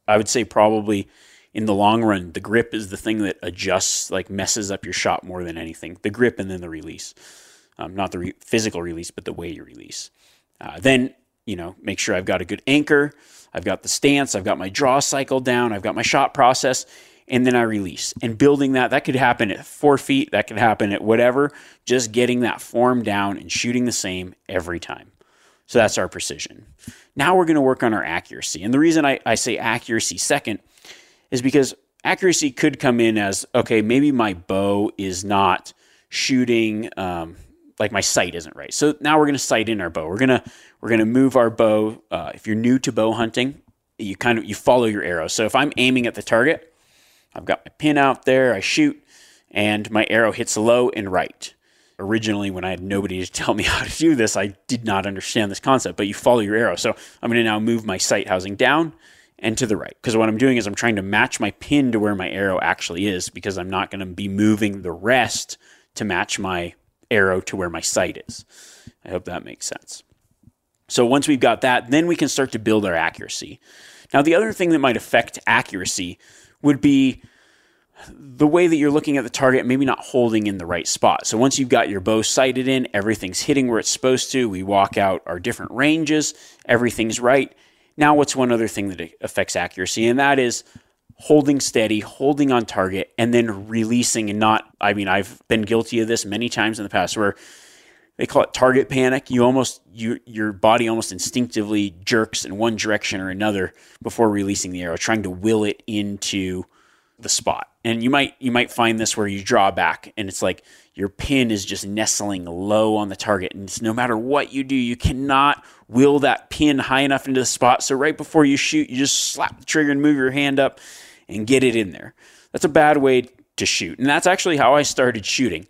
I 0.07 0.17
would 0.17 0.29
say 0.29 0.45
probably 0.45 1.09
in 1.53 1.67
the 1.67 1.75
long 1.75 2.03
run 2.05 2.33
the 2.33 2.41
grip 2.41 2.75
is 2.75 2.91
the 2.91 2.97
thing 2.97 3.19
that 3.19 3.39
adjusts 3.43 4.11
like 4.11 4.31
messes 4.31 4.71
up 4.71 4.85
your 4.85 4.93
shot 4.93 5.25
more 5.25 5.45
than 5.45 5.59
anything. 5.59 5.99
The 6.03 6.11
grip 6.11 6.39
and 6.39 6.51
then 6.51 6.61
the 6.61 6.71
release. 6.71 7.15
Um, 7.77 7.97
not 7.97 8.13
the 8.13 8.19
re- 8.19 8.35
physical 8.41 8.83
release 8.83 9.11
but 9.11 9.25
the 9.25 9.33
way 9.33 9.51
you 9.51 9.65
release. 9.65 10.11
Uh, 10.61 10.79
then 10.79 11.15
you 11.47 11.57
know 11.57 11.75
make 11.83 11.99
sure 11.99 12.15
I've 12.15 12.27
got 12.27 12.43
a 12.43 12.45
good 12.45 12.63
anchor, 12.67 13.13
I've 13.53 13.65
got 13.65 13.83
the 13.83 13.89
stance, 13.89 14.35
I've 14.35 14.45
got 14.45 14.59
my 14.59 14.69
draw 14.69 15.01
cycle 15.01 15.41
down, 15.41 15.73
I've 15.73 15.83
got 15.83 15.95
my 15.95 16.03
shot 16.03 16.35
process 16.35 16.87
and 17.29 17.47
then 17.47 17.55
I 17.55 17.63
release. 17.63 18.13
And 18.23 18.37
building 18.37 18.73
that, 18.73 18.91
that 18.91 19.05
could 19.05 19.17
happen 19.17 19.51
at 19.51 19.65
four 19.65 19.99
feet, 19.99 20.31
that 20.33 20.47
could 20.47 20.59
happen 20.59 20.93
at 20.93 21.03
whatever, 21.03 21.51
just 21.87 22.13
getting 22.13 22.41
that 22.41 22.61
form 22.61 23.03
down 23.03 23.39
and 23.39 23.51
shooting 23.51 23.85
the 23.85 23.93
same 23.93 24.35
every 24.49 24.81
time. 24.81 25.11
So 25.67 25.79
that's 25.79 25.97
our 25.97 26.09
precision. 26.09 26.67
Now 27.17 27.37
we're 27.37 27.47
going 27.47 27.55
to 27.55 27.63
work 27.63 27.83
on 27.83 27.95
our 27.95 28.05
accuracy. 28.05 28.63
And 28.63 28.75
the 28.75 28.79
reason 28.79 29.07
I, 29.07 29.21
I 29.25 29.35
say 29.37 29.57
accuracy 29.57 30.19
second 30.19 30.59
is 31.31 31.41
because 31.41 31.75
accuracy 32.05 32.51
could 32.51 32.79
come 32.79 33.01
in 33.01 33.17
as 33.17 33.47
okay, 33.55 33.81
maybe 33.81 34.13
my 34.13 34.35
bow 34.35 34.91
is 34.99 35.25
not 35.25 35.73
shooting. 36.11 36.91
Um, 36.97 37.37
like 37.79 37.93
my 37.93 38.03
sight 38.03 38.35
isn't 38.35 38.55
right. 38.55 38.73
So 38.73 38.95
now 39.01 39.19
we're 39.19 39.25
going 39.25 39.35
to 39.35 39.39
sight 39.39 39.69
in 39.69 39.81
our 39.81 39.91
bow. 39.91 40.07
We're 40.07 40.19
gonna 40.19 40.45
we're 40.81 40.91
gonna 40.91 41.07
move 41.07 41.35
our 41.35 41.51
bow. 41.51 42.03
Uh, 42.11 42.31
if 42.35 42.47
you're 42.47 42.57
new 42.57 42.79
to 42.81 42.93
bow 42.93 43.13
hunting, 43.13 43.61
you 43.99 44.17
kind 44.17 44.39
of 44.39 44.45
you 44.45 44.55
follow 44.55 44.85
your 44.85 45.03
arrow. 45.03 45.29
So 45.29 45.45
if 45.45 45.55
I'm 45.55 45.73
aiming 45.77 46.07
at 46.07 46.15
the 46.15 46.23
target, 46.23 46.74
I've 47.35 47.44
got 47.44 47.64
my 47.64 47.73
pin 47.79 47.99
out 47.99 48.25
there, 48.25 48.55
I 48.55 48.61
shoot, 48.61 49.03
and 49.51 49.90
my 49.90 50.07
arrow 50.11 50.33
hits 50.33 50.57
low 50.57 50.90
and 50.90 51.11
right. 51.11 51.55
Originally, 51.99 52.51
when 52.51 52.64
I 52.64 52.70
had 52.70 52.83
nobody 52.83 53.25
to 53.25 53.33
tell 53.33 53.55
me 53.55 53.64
how 53.64 53.85
to 53.85 53.99
do 53.99 54.14
this, 54.14 54.37
I 54.37 54.57
did 54.66 54.85
not 54.85 55.07
understand 55.07 55.51
this 55.51 55.61
concept, 55.61 55.97
but 55.97 56.07
you 56.07 56.14
follow 56.14 56.40
your 56.40 56.57
arrow. 56.57 56.77
So 56.77 56.94
I'm 57.23 57.31
going 57.31 57.42
to 57.42 57.51
now 57.51 57.61
move 57.61 57.85
my 57.85 57.99
sight 57.99 58.29
housing 58.29 58.57
down 58.57 58.92
and 59.38 59.59
to 59.59 59.66
the 59.66 59.77
right. 59.77 59.97
Because 60.01 60.16
what 60.16 60.29
I'm 60.29 60.38
doing 60.38 60.57
is 60.57 60.66
I'm 60.66 60.75
trying 60.75 60.97
to 60.97 61.03
match 61.03 61.40
my 61.40 61.51
pin 61.53 61.92
to 61.92 62.01
where 62.01 62.14
my 62.14 62.29
arrow 62.29 62.59
actually 62.61 63.07
is 63.07 63.29
because 63.29 63.59
I'm 63.59 63.70
not 63.70 63.90
going 63.90 64.01
to 64.01 64.07
be 64.07 64.29
moving 64.29 64.83
the 64.83 64.92
rest 64.92 65.59
to 65.97 66.05
match 66.05 66.38
my 66.38 66.75
arrow 67.11 67.40
to 67.42 67.57
where 67.57 67.70
my 67.70 67.81
sight 67.81 68.23
is. 68.27 68.44
I 69.05 69.11
hope 69.11 69.25
that 69.27 69.44
makes 69.44 69.66
sense. 69.66 70.03
So 70.88 71.07
once 71.07 71.29
we've 71.29 71.40
got 71.40 71.62
that, 71.62 71.90
then 71.90 72.07
we 72.07 72.16
can 72.16 72.29
start 72.29 72.53
to 72.53 72.59
build 72.59 72.85
our 72.85 72.94
accuracy. 72.94 73.61
Now, 74.12 74.23
the 74.23 74.35
other 74.35 74.53
thing 74.53 74.70
that 74.70 74.79
might 74.79 74.97
affect 74.97 75.38
accuracy 75.47 76.18
would 76.64 76.81
be 76.81 77.22
the 78.09 78.46
way 78.46 78.66
that 78.66 78.77
you're 78.77 78.90
looking 78.90 79.16
at 79.16 79.24
the 79.24 79.31
target, 79.31 79.64
maybe 79.64 79.85
not 79.85 80.00
holding 80.00 80.46
in 80.46 80.59
the 80.59 80.66
right 80.66 80.87
spot. 80.88 81.27
So 81.27 81.38
once 81.38 81.59
you've 81.59 81.68
got 81.68 81.88
your 81.88 82.00
bow 82.00 82.22
sighted 82.22 82.66
in, 82.66 82.88
everything's 82.92 83.40
hitting 83.40 83.68
where 83.68 83.79
it's 83.79 83.90
supposed 83.90 84.33
to. 84.33 84.48
We 84.48 84.62
walk 84.62 84.98
out 84.98 85.22
our 85.27 85.38
different 85.38 85.72
ranges, 85.72 86.35
everything's 86.66 87.20
right. 87.20 87.55
Now, 87.96 88.14
what's 88.14 88.35
one 88.35 88.50
other 88.50 88.66
thing 88.66 88.88
that 88.88 89.12
affects 89.20 89.55
accuracy? 89.55 90.09
And 90.09 90.18
that 90.18 90.40
is 90.40 90.64
holding 91.16 91.61
steady, 91.61 92.00
holding 92.00 92.50
on 92.50 92.66
target, 92.66 93.12
and 93.16 93.33
then 93.33 93.68
releasing 93.68 94.31
and 94.31 94.40
not. 94.40 94.68
I 94.81 94.94
mean, 94.94 95.07
I've 95.07 95.40
been 95.46 95.62
guilty 95.62 96.00
of 96.00 96.09
this 96.09 96.24
many 96.24 96.48
times 96.48 96.81
in 96.81 96.83
the 96.83 96.90
past 96.90 97.16
where 97.16 97.37
they 98.16 98.27
call 98.27 98.42
it 98.42 98.53
target 98.53 98.88
panic. 98.88 99.31
You 99.31 99.44
almost 99.44 99.83
you 99.92 100.20
your 100.24 100.53
body 100.53 100.88
almost 100.88 101.12
instinctively 101.12 101.94
jerks 102.05 102.44
in 102.44 102.57
one 102.59 102.77
direction 102.77 103.20
or 103.20 103.31
another 103.31 103.72
before 104.03 104.29
releasing 104.31 104.70
the 104.70 104.83
arrow, 104.83 104.96
trying 104.96 105.22
to 105.24 105.31
will 105.31 105.64
it 105.64 105.83
into 105.87 106.64
the 107.18 107.29
spot. 107.29 107.68
And 107.85 108.03
you 108.03 108.11
might 108.11 108.35
you 108.38 108.53
might 108.53 108.70
find 108.70 108.98
this 108.98 109.16
where 109.16 109.27
you 109.27 109.42
draw 109.42 109.70
back 109.70 110.12
and 110.16 110.29
it's 110.29 110.42
like 110.42 110.62
your 110.94 111.09
pin 111.09 111.50
is 111.50 111.64
just 111.64 111.87
nestling 111.87 112.44
low 112.44 112.96
on 112.96 113.09
the 113.09 113.16
target 113.16 113.53
and 113.53 113.64
it's 113.64 113.83
no 113.83 113.92
matter 113.92 114.16
what 114.16 114.53
you 114.53 114.62
do, 114.62 114.77
you 114.77 114.96
cannot 114.96 115.64
will 115.88 116.20
that 116.20 116.50
pin 116.50 116.79
high 116.79 117.00
enough 117.00 117.27
into 117.27 117.40
the 117.40 117.46
spot. 117.46 117.83
So 117.83 117.96
right 117.96 118.16
before 118.16 118.44
you 118.44 118.57
shoot, 118.57 118.90
you 118.90 118.96
just 118.96 119.33
slap 119.33 119.59
the 119.59 119.64
trigger 119.64 119.90
and 119.90 120.00
move 120.00 120.16
your 120.16 120.31
hand 120.31 120.61
up 120.61 120.79
and 121.29 121.46
get 121.46 121.64
it 121.64 121.74
in 121.74 121.90
there. 121.90 122.14
That's 122.53 122.64
a 122.64 122.68
bad 122.68 122.98
way 122.98 123.29
to 123.57 123.66
shoot. 123.66 123.98
And 123.98 124.09
that's 124.09 124.27
actually 124.27 124.57
how 124.57 124.74
I 124.74 124.83
started 124.83 125.27
shooting. 125.27 125.66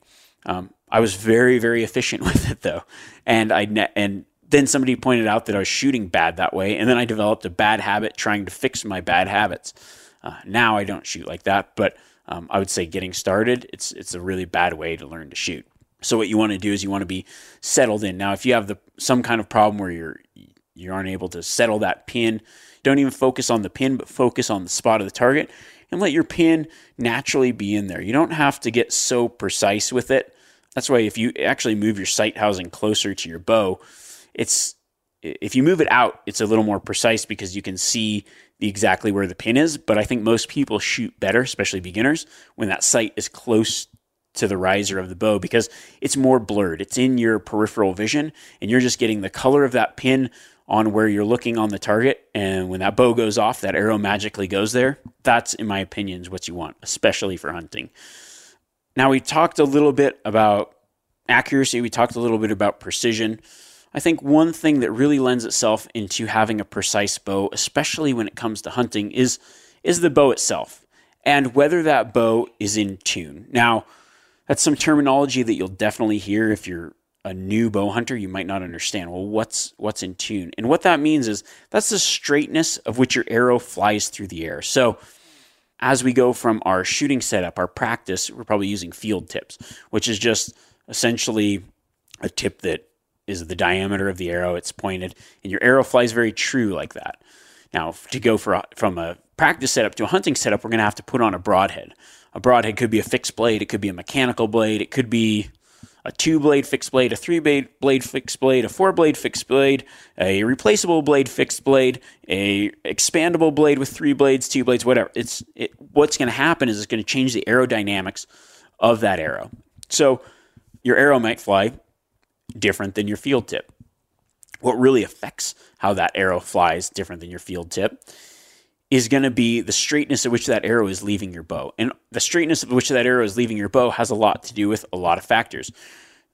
Um, 0.46 0.70
I 0.94 1.00
was 1.00 1.16
very, 1.16 1.58
very 1.58 1.82
efficient 1.82 2.22
with 2.30 2.48
it 2.48 2.60
though, 2.60 2.84
and 3.26 3.50
I 3.50 3.64
ne- 3.64 3.90
and 3.96 4.26
then 4.48 4.68
somebody 4.68 4.94
pointed 4.94 5.26
out 5.26 5.46
that 5.46 5.56
I 5.56 5.58
was 5.58 5.66
shooting 5.66 6.06
bad 6.06 6.36
that 6.36 6.54
way, 6.54 6.78
and 6.78 6.88
then 6.88 6.96
I 6.96 7.04
developed 7.04 7.44
a 7.44 7.50
bad 7.50 7.80
habit 7.80 8.16
trying 8.16 8.44
to 8.44 8.52
fix 8.52 8.84
my 8.84 9.00
bad 9.00 9.26
habits. 9.26 9.74
Uh, 10.22 10.38
now 10.46 10.76
I 10.76 10.84
don't 10.84 11.04
shoot 11.04 11.26
like 11.26 11.42
that, 11.42 11.74
but 11.74 11.96
um, 12.28 12.46
I 12.48 12.60
would 12.60 12.70
say 12.70 12.86
getting 12.86 13.12
started, 13.12 13.68
it's 13.72 13.90
it's 13.90 14.14
a 14.14 14.20
really 14.20 14.44
bad 14.44 14.74
way 14.74 14.96
to 14.96 15.04
learn 15.04 15.30
to 15.30 15.36
shoot. 15.36 15.66
So 16.00 16.16
what 16.16 16.28
you 16.28 16.38
want 16.38 16.52
to 16.52 16.58
do 16.58 16.72
is 16.72 16.84
you 16.84 16.90
want 16.90 17.02
to 17.02 17.06
be 17.06 17.26
settled 17.60 18.04
in. 18.04 18.16
Now, 18.16 18.32
if 18.32 18.46
you 18.46 18.54
have 18.54 18.68
the 18.68 18.78
some 18.96 19.24
kind 19.24 19.40
of 19.40 19.48
problem 19.48 19.78
where 19.78 19.90
you're 19.90 20.20
you 20.76 20.92
aren't 20.92 21.08
able 21.08 21.28
to 21.30 21.42
settle 21.42 21.80
that 21.80 22.06
pin, 22.06 22.40
don't 22.84 23.00
even 23.00 23.10
focus 23.10 23.50
on 23.50 23.62
the 23.62 23.70
pin, 23.70 23.96
but 23.96 24.08
focus 24.08 24.48
on 24.48 24.62
the 24.62 24.70
spot 24.70 25.00
of 25.00 25.08
the 25.08 25.10
target 25.10 25.50
and 25.90 26.00
let 26.00 26.12
your 26.12 26.24
pin 26.24 26.68
naturally 26.98 27.50
be 27.52 27.74
in 27.74 27.88
there. 27.88 28.00
You 28.00 28.12
don't 28.12 28.32
have 28.32 28.60
to 28.60 28.70
get 28.70 28.92
so 28.92 29.28
precise 29.28 29.92
with 29.92 30.12
it 30.12 30.33
that's 30.74 30.90
why 30.90 31.00
if 31.00 31.16
you 31.16 31.32
actually 31.42 31.74
move 31.74 31.98
your 31.98 32.06
sight 32.06 32.36
housing 32.36 32.70
closer 32.70 33.14
to 33.14 33.28
your 33.28 33.38
bow, 33.38 33.80
it's 34.34 34.74
if 35.22 35.54
you 35.54 35.62
move 35.62 35.80
it 35.80 35.90
out, 35.90 36.20
it's 36.26 36.40
a 36.40 36.46
little 36.46 36.64
more 36.64 36.80
precise 36.80 37.24
because 37.24 37.56
you 37.56 37.62
can 37.62 37.78
see 37.78 38.24
exactly 38.60 39.10
where 39.10 39.26
the 39.26 39.34
pin 39.34 39.56
is. 39.56 39.78
But 39.78 39.96
I 39.96 40.04
think 40.04 40.22
most 40.22 40.48
people 40.48 40.78
shoot 40.78 41.18
better, 41.18 41.40
especially 41.40 41.80
beginners, 41.80 42.26
when 42.56 42.68
that 42.68 42.84
sight 42.84 43.14
is 43.16 43.28
close 43.28 43.88
to 44.34 44.48
the 44.48 44.56
riser 44.56 44.98
of 44.98 45.08
the 45.08 45.16
bow 45.16 45.38
because 45.38 45.70
it's 46.00 46.16
more 46.16 46.38
blurred. 46.38 46.82
It's 46.82 46.98
in 46.98 47.18
your 47.18 47.38
peripheral 47.38 47.94
vision, 47.94 48.32
and 48.60 48.70
you're 48.70 48.80
just 48.80 48.98
getting 48.98 49.20
the 49.20 49.30
color 49.30 49.64
of 49.64 49.72
that 49.72 49.96
pin 49.96 50.30
on 50.66 50.92
where 50.92 51.08
you're 51.08 51.24
looking 51.24 51.56
on 51.56 51.68
the 51.68 51.78
target. 51.78 52.24
And 52.34 52.68
when 52.68 52.80
that 52.80 52.96
bow 52.96 53.14
goes 53.14 53.38
off, 53.38 53.60
that 53.60 53.74
arrow 53.74 53.98
magically 53.98 54.48
goes 54.48 54.72
there. 54.72 54.98
That's, 55.22 55.54
in 55.54 55.66
my 55.66 55.78
opinion, 55.78 56.22
is 56.22 56.30
what 56.30 56.48
you 56.48 56.54
want, 56.54 56.76
especially 56.82 57.36
for 57.36 57.52
hunting. 57.52 57.90
Now, 58.96 59.10
we 59.10 59.20
talked 59.20 59.58
a 59.58 59.64
little 59.64 59.92
bit 59.92 60.20
about 60.24 60.74
accuracy, 61.28 61.80
we 61.80 61.90
talked 61.90 62.16
a 62.16 62.20
little 62.20 62.38
bit 62.38 62.50
about 62.50 62.80
precision. 62.80 63.40
I 63.92 64.00
think 64.00 64.22
one 64.22 64.52
thing 64.52 64.80
that 64.80 64.90
really 64.90 65.18
lends 65.18 65.44
itself 65.44 65.86
into 65.94 66.26
having 66.26 66.60
a 66.60 66.64
precise 66.64 67.16
bow, 67.18 67.48
especially 67.52 68.12
when 68.12 68.26
it 68.26 68.34
comes 68.34 68.62
to 68.62 68.70
hunting, 68.70 69.12
is, 69.12 69.38
is 69.82 70.00
the 70.00 70.10
bow 70.10 70.32
itself 70.32 70.84
and 71.24 71.54
whether 71.54 71.82
that 71.84 72.12
bow 72.12 72.48
is 72.60 72.76
in 72.76 72.98
tune. 72.98 73.46
Now, 73.50 73.84
that's 74.46 74.62
some 74.62 74.76
terminology 74.76 75.42
that 75.42 75.54
you'll 75.54 75.68
definitely 75.68 76.18
hear 76.18 76.50
if 76.50 76.66
you're 76.66 76.92
a 77.24 77.32
new 77.32 77.70
bow 77.70 77.90
hunter, 77.90 78.14
you 78.14 78.28
might 78.28 78.46
not 78.46 78.62
understand. 78.62 79.10
Well, 79.10 79.26
what's 79.26 79.72
what's 79.78 80.02
in 80.02 80.14
tune? 80.14 80.50
And 80.58 80.68
what 80.68 80.82
that 80.82 81.00
means 81.00 81.26
is 81.26 81.42
that's 81.70 81.88
the 81.88 81.98
straightness 81.98 82.76
of 82.78 82.98
which 82.98 83.16
your 83.16 83.24
arrow 83.28 83.58
flies 83.58 84.08
through 84.08 84.26
the 84.26 84.44
air. 84.44 84.60
So 84.60 84.98
as 85.84 86.02
we 86.02 86.14
go 86.14 86.32
from 86.32 86.62
our 86.64 86.82
shooting 86.82 87.20
setup, 87.20 87.58
our 87.58 87.68
practice, 87.68 88.30
we're 88.30 88.42
probably 88.42 88.66
using 88.66 88.90
field 88.90 89.28
tips, 89.28 89.58
which 89.90 90.08
is 90.08 90.18
just 90.18 90.54
essentially 90.88 91.62
a 92.22 92.28
tip 92.30 92.62
that 92.62 92.88
is 93.26 93.46
the 93.46 93.54
diameter 93.54 94.08
of 94.08 94.16
the 94.16 94.30
arrow. 94.30 94.54
It's 94.54 94.72
pointed, 94.72 95.14
and 95.42 95.52
your 95.52 95.62
arrow 95.62 95.84
flies 95.84 96.12
very 96.12 96.32
true 96.32 96.72
like 96.72 96.94
that. 96.94 97.22
Now, 97.74 97.92
to 98.12 98.18
go 98.18 98.38
for, 98.38 98.62
from 98.74 98.96
a 98.96 99.18
practice 99.36 99.72
setup 99.72 99.94
to 99.96 100.04
a 100.04 100.06
hunting 100.06 100.36
setup, 100.36 100.64
we're 100.64 100.70
going 100.70 100.78
to 100.78 100.84
have 100.84 100.94
to 100.94 101.02
put 101.02 101.20
on 101.20 101.34
a 101.34 101.38
broadhead. 101.38 101.92
A 102.32 102.40
broadhead 102.40 102.78
could 102.78 102.90
be 102.90 102.98
a 102.98 103.04
fixed 103.04 103.36
blade, 103.36 103.60
it 103.60 103.66
could 103.66 103.82
be 103.82 103.90
a 103.90 103.94
mechanical 103.94 104.48
blade, 104.48 104.80
it 104.80 104.90
could 104.90 105.10
be 105.10 105.50
a 106.04 106.12
two 106.12 106.38
blade 106.38 106.66
fixed 106.66 106.92
blade, 106.92 107.12
a 107.12 107.16
three 107.16 107.38
blade 107.38 107.68
blade 107.80 108.04
fixed 108.04 108.38
blade, 108.40 108.64
a 108.64 108.68
four 108.68 108.92
blade 108.92 109.16
fixed 109.16 109.48
blade, 109.48 109.84
a 110.18 110.44
replaceable 110.44 111.02
blade 111.02 111.28
fixed 111.28 111.64
blade, 111.64 112.00
a 112.28 112.70
expandable 112.84 113.54
blade 113.54 113.78
with 113.78 113.88
three 113.88 114.12
blades, 114.12 114.48
two 114.48 114.64
blades, 114.64 114.84
whatever. 114.84 115.10
It's 115.14 115.42
it, 115.54 115.72
what's 115.92 116.18
going 116.18 116.28
to 116.28 116.32
happen 116.32 116.68
is 116.68 116.76
it's 116.76 116.86
going 116.86 117.02
to 117.02 117.06
change 117.06 117.32
the 117.32 117.44
aerodynamics 117.46 118.26
of 118.78 119.00
that 119.00 119.18
arrow. 119.18 119.50
So 119.88 120.20
your 120.82 120.96
arrow 120.96 121.18
might 121.18 121.40
fly 121.40 121.72
different 122.58 122.94
than 122.94 123.08
your 123.08 123.16
field 123.16 123.48
tip. 123.48 123.72
What 124.60 124.78
really 124.78 125.04
affects 125.04 125.54
how 125.78 125.94
that 125.94 126.12
arrow 126.14 126.40
flies 126.40 126.90
different 126.90 127.20
than 127.20 127.30
your 127.30 127.38
field 127.38 127.70
tip 127.70 128.02
is 128.94 129.08
going 129.08 129.24
to 129.24 129.30
be 129.30 129.60
the 129.60 129.72
straightness 129.72 130.24
at 130.24 130.30
which 130.30 130.46
that 130.46 130.64
arrow 130.64 130.86
is 130.86 131.02
leaving 131.02 131.34
your 131.34 131.42
bow. 131.42 131.72
And 131.78 131.90
the 132.12 132.20
straightness 132.20 132.62
at 132.62 132.68
which 132.68 132.90
that 132.90 133.06
arrow 133.06 133.24
is 133.24 133.36
leaving 133.36 133.56
your 133.56 133.68
bow 133.68 133.90
has 133.90 134.10
a 134.10 134.14
lot 134.14 134.44
to 134.44 134.54
do 134.54 134.68
with 134.68 134.86
a 134.92 134.96
lot 134.96 135.18
of 135.18 135.24
factors. 135.24 135.72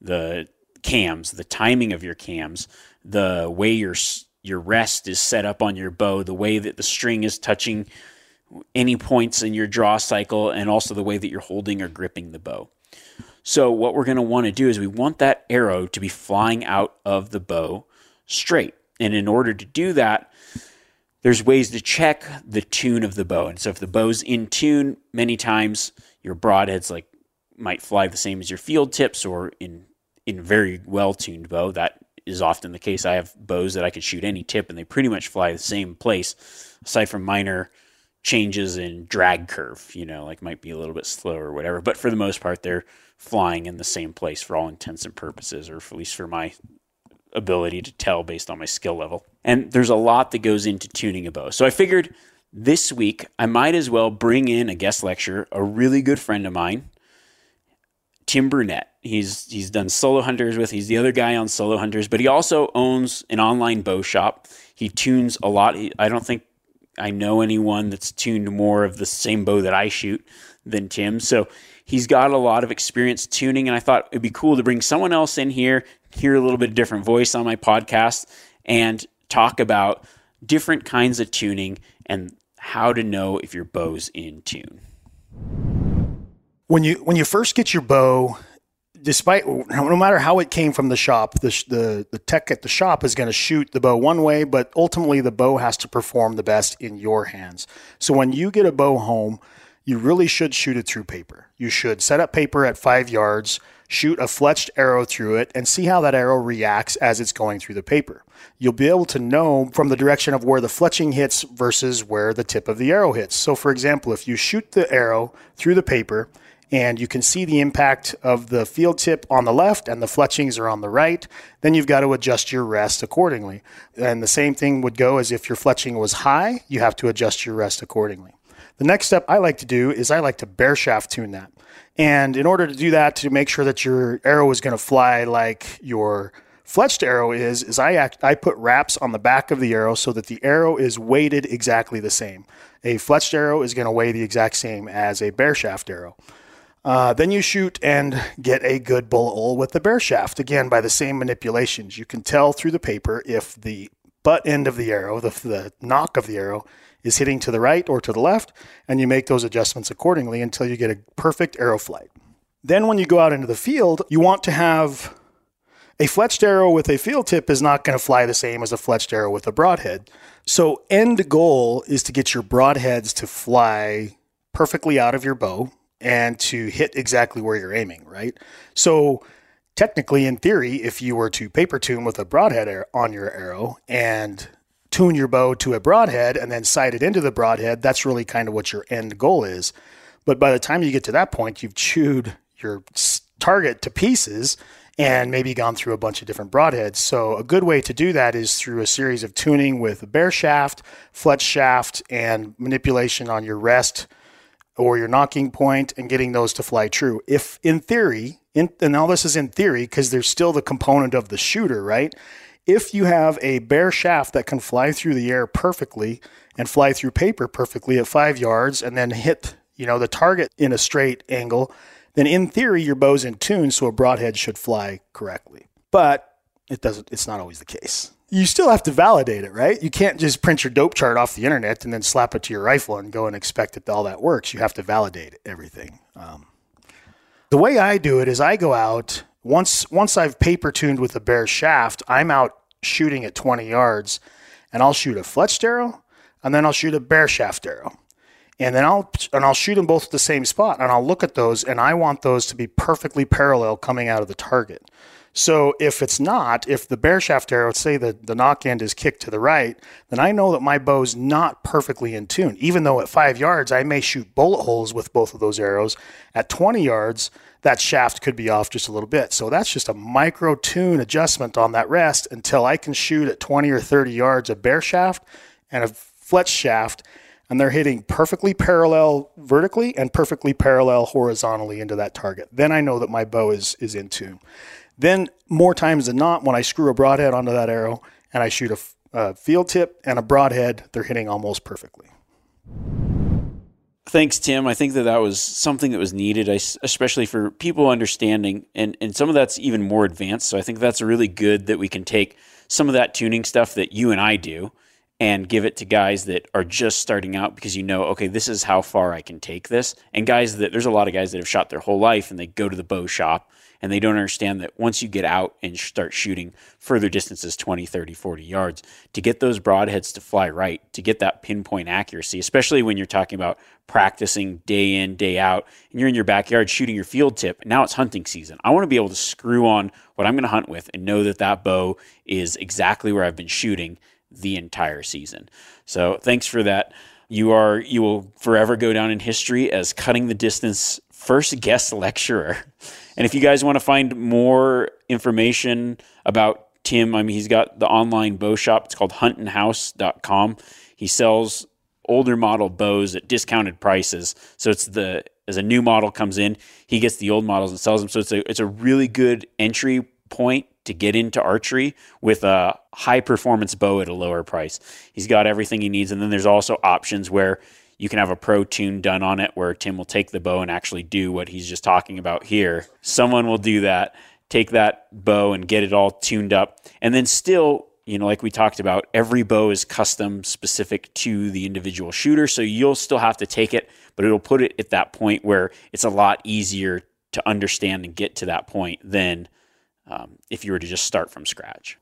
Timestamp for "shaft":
130.76-131.11, 145.54-145.90, 150.00-150.40, 200.30-200.82, 201.41-202.03, 213.90-214.32, 241.48-242.04, 247.28-247.66, 257.20-257.53, 267.80-268.22, 274.80-275.22, 276.48-277.02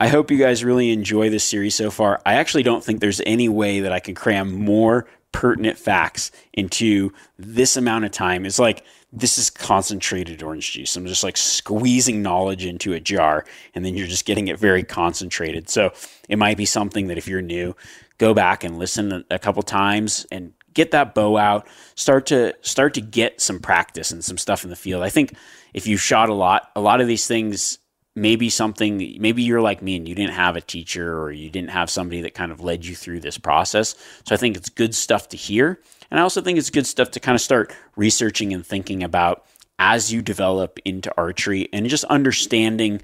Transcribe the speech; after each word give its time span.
I 0.00 0.08
hope 0.08 0.30
you 0.30 0.38
guys 0.38 0.64
really 0.64 0.92
enjoy 0.92 1.28
this 1.28 1.44
series 1.44 1.74
so 1.74 1.90
far. 1.90 2.22
I 2.24 2.34
actually 2.34 2.62
don't 2.62 2.82
think 2.82 3.00
there's 3.00 3.20
any 3.26 3.50
way 3.50 3.80
that 3.80 3.92
I 3.92 4.00
can 4.00 4.14
cram 4.14 4.50
more 4.50 5.06
pertinent 5.30 5.76
facts 5.76 6.32
into 6.54 7.12
this 7.38 7.76
amount 7.76 8.06
of 8.06 8.10
time. 8.10 8.46
It's 8.46 8.58
like 8.58 8.82
this 9.12 9.36
is 9.36 9.50
concentrated 9.50 10.42
orange 10.42 10.72
juice. 10.72 10.96
I'm 10.96 11.06
just 11.06 11.22
like 11.22 11.36
squeezing 11.36 12.22
knowledge 12.22 12.64
into 12.64 12.94
a 12.94 13.00
jar 13.00 13.44
and 13.74 13.84
then 13.84 13.94
you're 13.94 14.06
just 14.06 14.24
getting 14.24 14.48
it 14.48 14.58
very 14.58 14.82
concentrated. 14.82 15.68
So 15.68 15.92
it 16.30 16.38
might 16.38 16.56
be 16.56 16.64
something 16.64 17.08
that 17.08 17.18
if 17.18 17.28
you're 17.28 17.42
new, 17.42 17.76
go 18.16 18.32
back 18.32 18.64
and 18.64 18.78
listen 18.78 19.26
a 19.30 19.38
couple 19.38 19.62
times 19.62 20.26
and 20.32 20.54
get 20.72 20.92
that 20.92 21.14
bow 21.14 21.36
out 21.36 21.66
start 21.94 22.26
to 22.26 22.54
start 22.62 22.94
to 22.94 23.00
get 23.00 23.40
some 23.40 23.58
practice 23.58 24.12
and 24.12 24.24
some 24.24 24.38
stuff 24.38 24.62
in 24.62 24.70
the 24.70 24.76
field 24.76 25.02
i 25.02 25.08
think 25.08 25.34
if 25.74 25.84
you 25.88 25.96
shot 25.96 26.28
a 26.28 26.32
lot 26.32 26.70
a 26.76 26.80
lot 26.80 27.00
of 27.00 27.08
these 27.08 27.26
things 27.26 27.79
maybe 28.16 28.50
something 28.50 29.16
maybe 29.20 29.42
you're 29.42 29.60
like 29.60 29.82
me 29.82 29.96
and 29.96 30.08
you 30.08 30.14
didn't 30.14 30.34
have 30.34 30.56
a 30.56 30.60
teacher 30.60 31.20
or 31.20 31.30
you 31.30 31.48
didn't 31.48 31.70
have 31.70 31.88
somebody 31.88 32.20
that 32.22 32.34
kind 32.34 32.50
of 32.50 32.60
led 32.60 32.84
you 32.84 32.94
through 32.94 33.20
this 33.20 33.38
process. 33.38 33.94
So 34.26 34.34
i 34.34 34.38
think 34.38 34.56
it's 34.56 34.68
good 34.68 34.94
stuff 34.94 35.28
to 35.28 35.36
hear. 35.36 35.80
And 36.10 36.18
i 36.18 36.22
also 36.22 36.40
think 36.40 36.58
it's 36.58 36.70
good 36.70 36.86
stuff 36.86 37.12
to 37.12 37.20
kind 37.20 37.34
of 37.36 37.40
start 37.40 37.74
researching 37.96 38.52
and 38.52 38.66
thinking 38.66 39.02
about 39.02 39.46
as 39.78 40.12
you 40.12 40.22
develop 40.22 40.78
into 40.84 41.12
archery 41.16 41.68
and 41.72 41.86
just 41.86 42.04
understanding 42.04 43.00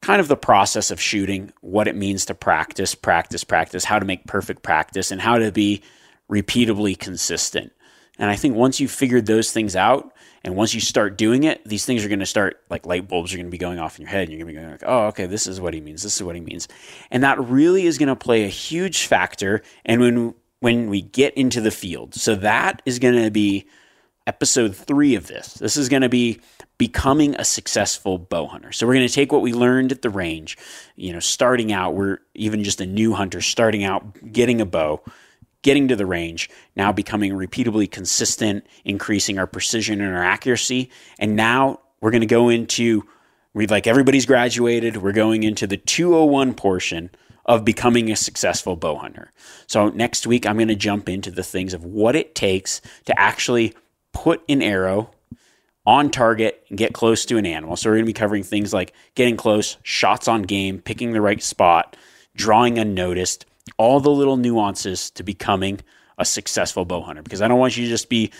kind 0.00 0.20
of 0.20 0.28
the 0.28 0.36
process 0.36 0.90
of 0.90 1.00
shooting 1.00 1.52
what 1.60 1.88
it 1.88 1.96
means 1.96 2.26
to 2.26 2.34
practice 2.34 2.94
practice 2.94 3.42
practice 3.42 3.84
how 3.84 3.98
to 3.98 4.06
make 4.06 4.26
perfect 4.26 4.62
practice 4.62 5.10
and 5.10 5.20
how 5.20 5.36
to 5.36 5.50
be 5.50 5.82
repeatably 6.30 6.96
consistent 6.96 7.72
and 8.18 8.30
i 8.30 8.36
think 8.36 8.54
once 8.54 8.80
you've 8.80 8.90
figured 8.90 9.26
those 9.26 9.50
things 9.50 9.74
out 9.76 10.14
and 10.44 10.56
once 10.56 10.74
you 10.74 10.80
start 10.80 11.16
doing 11.16 11.44
it, 11.44 11.64
these 11.64 11.86
things 11.86 12.04
are 12.04 12.08
going 12.08 12.20
to 12.20 12.26
start 12.26 12.60
like 12.68 12.84
light 12.84 13.08
bulbs 13.08 13.32
are 13.32 13.38
going 13.38 13.46
to 13.46 13.50
be 13.50 13.56
going 13.56 13.78
off 13.78 13.96
in 13.96 14.02
your 14.02 14.10
head. 14.10 14.28
And 14.28 14.32
you're 14.32 14.44
going 14.44 14.54
to 14.54 14.60
be 14.60 14.60
going 14.60 14.72
like, 14.72 14.84
oh, 14.86 15.06
okay, 15.06 15.24
this 15.24 15.46
is 15.46 15.58
what 15.58 15.72
he 15.72 15.80
means. 15.80 16.02
This 16.02 16.16
is 16.16 16.22
what 16.22 16.34
he 16.34 16.42
means. 16.42 16.68
And 17.10 17.22
that 17.22 17.40
really 17.40 17.86
is 17.86 17.96
going 17.96 18.10
to 18.10 18.16
play 18.16 18.44
a 18.44 18.48
huge 18.48 19.06
factor. 19.06 19.62
And 19.86 20.02
when 20.02 20.34
when 20.60 20.88
we 20.90 21.00
get 21.00 21.34
into 21.34 21.60
the 21.62 21.70
field, 21.70 22.14
so 22.14 22.34
that 22.36 22.82
is 22.84 22.98
going 22.98 23.22
to 23.22 23.30
be 23.30 23.66
episode 24.26 24.76
three 24.76 25.14
of 25.14 25.26
this. 25.26 25.54
This 25.54 25.76
is 25.76 25.88
going 25.88 26.02
to 26.02 26.08
be 26.08 26.40
becoming 26.76 27.34
a 27.36 27.44
successful 27.44 28.18
bow 28.18 28.46
hunter. 28.46 28.72
So 28.72 28.86
we're 28.86 28.94
going 28.94 29.06
to 29.06 29.12
take 29.12 29.32
what 29.32 29.42
we 29.42 29.52
learned 29.52 29.92
at 29.92 30.02
the 30.02 30.10
range, 30.10 30.56
you 30.96 31.12
know, 31.12 31.20
starting 31.20 31.72
out, 31.72 31.94
we're 31.94 32.18
even 32.34 32.64
just 32.64 32.80
a 32.80 32.86
new 32.86 33.12
hunter 33.12 33.40
starting 33.40 33.84
out, 33.84 34.32
getting 34.32 34.60
a 34.60 34.66
bow 34.66 35.02
getting 35.64 35.88
to 35.88 35.96
the 35.96 36.06
range, 36.06 36.48
now 36.76 36.92
becoming 36.92 37.32
repeatably 37.32 37.90
consistent, 37.90 38.64
increasing 38.84 39.38
our 39.40 39.48
precision 39.48 40.00
and 40.00 40.14
our 40.14 40.22
accuracy. 40.22 40.90
And 41.18 41.34
now 41.34 41.80
we're 42.00 42.12
going 42.12 42.20
to 42.20 42.26
go 42.26 42.50
into, 42.50 43.02
we 43.54 43.66
like 43.66 43.88
everybody's 43.88 44.26
graduated, 44.26 44.98
we're 44.98 45.12
going 45.12 45.42
into 45.42 45.66
the 45.66 45.78
201 45.78 46.54
portion 46.54 47.10
of 47.46 47.64
becoming 47.64 48.10
a 48.12 48.16
successful 48.16 48.76
bow 48.76 48.96
hunter. 48.96 49.32
So 49.66 49.88
next 49.88 50.26
week, 50.26 50.46
I'm 50.46 50.56
going 50.56 50.68
to 50.68 50.76
jump 50.76 51.08
into 51.08 51.30
the 51.30 51.42
things 51.42 51.74
of 51.74 51.84
what 51.84 52.14
it 52.14 52.34
takes 52.34 52.80
to 53.06 53.18
actually 53.18 53.74
put 54.12 54.42
an 54.48 54.62
arrow 54.62 55.10
on 55.86 56.10
target 56.10 56.64
and 56.68 56.78
get 56.78 56.92
close 56.94 57.24
to 57.26 57.36
an 57.36 57.46
animal. 57.46 57.76
So 57.76 57.90
we're 57.90 57.96
going 57.96 58.04
to 58.04 58.10
be 58.10 58.12
covering 58.14 58.42
things 58.42 58.72
like 58.72 58.92
getting 59.14 59.36
close, 59.36 59.76
shots 59.82 60.28
on 60.28 60.42
game, 60.42 60.78
picking 60.78 61.12
the 61.12 61.20
right 61.20 61.42
spot, 61.42 61.96
drawing 62.36 62.78
unnoticed, 62.78 63.44
all 63.76 64.00
the 64.00 64.10
little 64.10 64.36
nuances 64.36 65.10
to 65.12 65.22
becoming 65.22 65.80
a 66.18 66.24
successful 66.24 66.84
bow 66.84 67.02
hunter 67.02 67.22
because 67.22 67.42
I 67.42 67.48
don't 67.48 67.58
want 67.58 67.76
you 67.76 67.84
to 67.84 67.90
just 67.90 68.08
be 68.08 68.30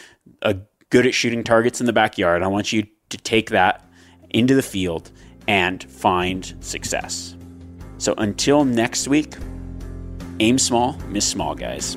a 0.42 0.56
good 0.90 1.06
at 1.06 1.14
shooting 1.14 1.42
targets 1.42 1.80
in 1.80 1.86
the 1.86 1.92
backyard. 1.92 2.42
I 2.42 2.46
want 2.46 2.72
you 2.72 2.86
to 3.08 3.18
take 3.18 3.50
that 3.50 3.88
into 4.30 4.54
the 4.54 4.62
field 4.62 5.10
and 5.48 5.82
find 5.84 6.54
success. 6.60 7.36
So 7.98 8.14
until 8.18 8.64
next 8.64 9.08
week, 9.08 9.34
aim 10.40 10.58
small, 10.58 10.98
miss 11.08 11.26
small, 11.26 11.54
guys. 11.54 11.96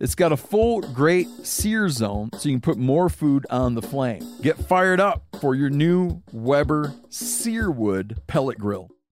It's 0.00 0.14
got 0.14 0.30
a 0.30 0.36
full 0.36 0.80
great 0.80 1.26
sear 1.42 1.88
zone 1.88 2.30
so 2.34 2.48
you 2.48 2.54
can 2.54 2.60
put 2.60 2.78
more 2.78 3.08
food 3.08 3.46
on 3.50 3.74
the 3.74 3.82
flame. 3.82 4.22
Get 4.42 4.56
fired 4.56 5.00
up 5.00 5.24
for 5.40 5.54
your 5.54 5.70
new 5.70 6.22
Weber 6.32 6.94
Searwood 7.08 8.18
pellet 8.28 8.58
grill. 8.58 8.90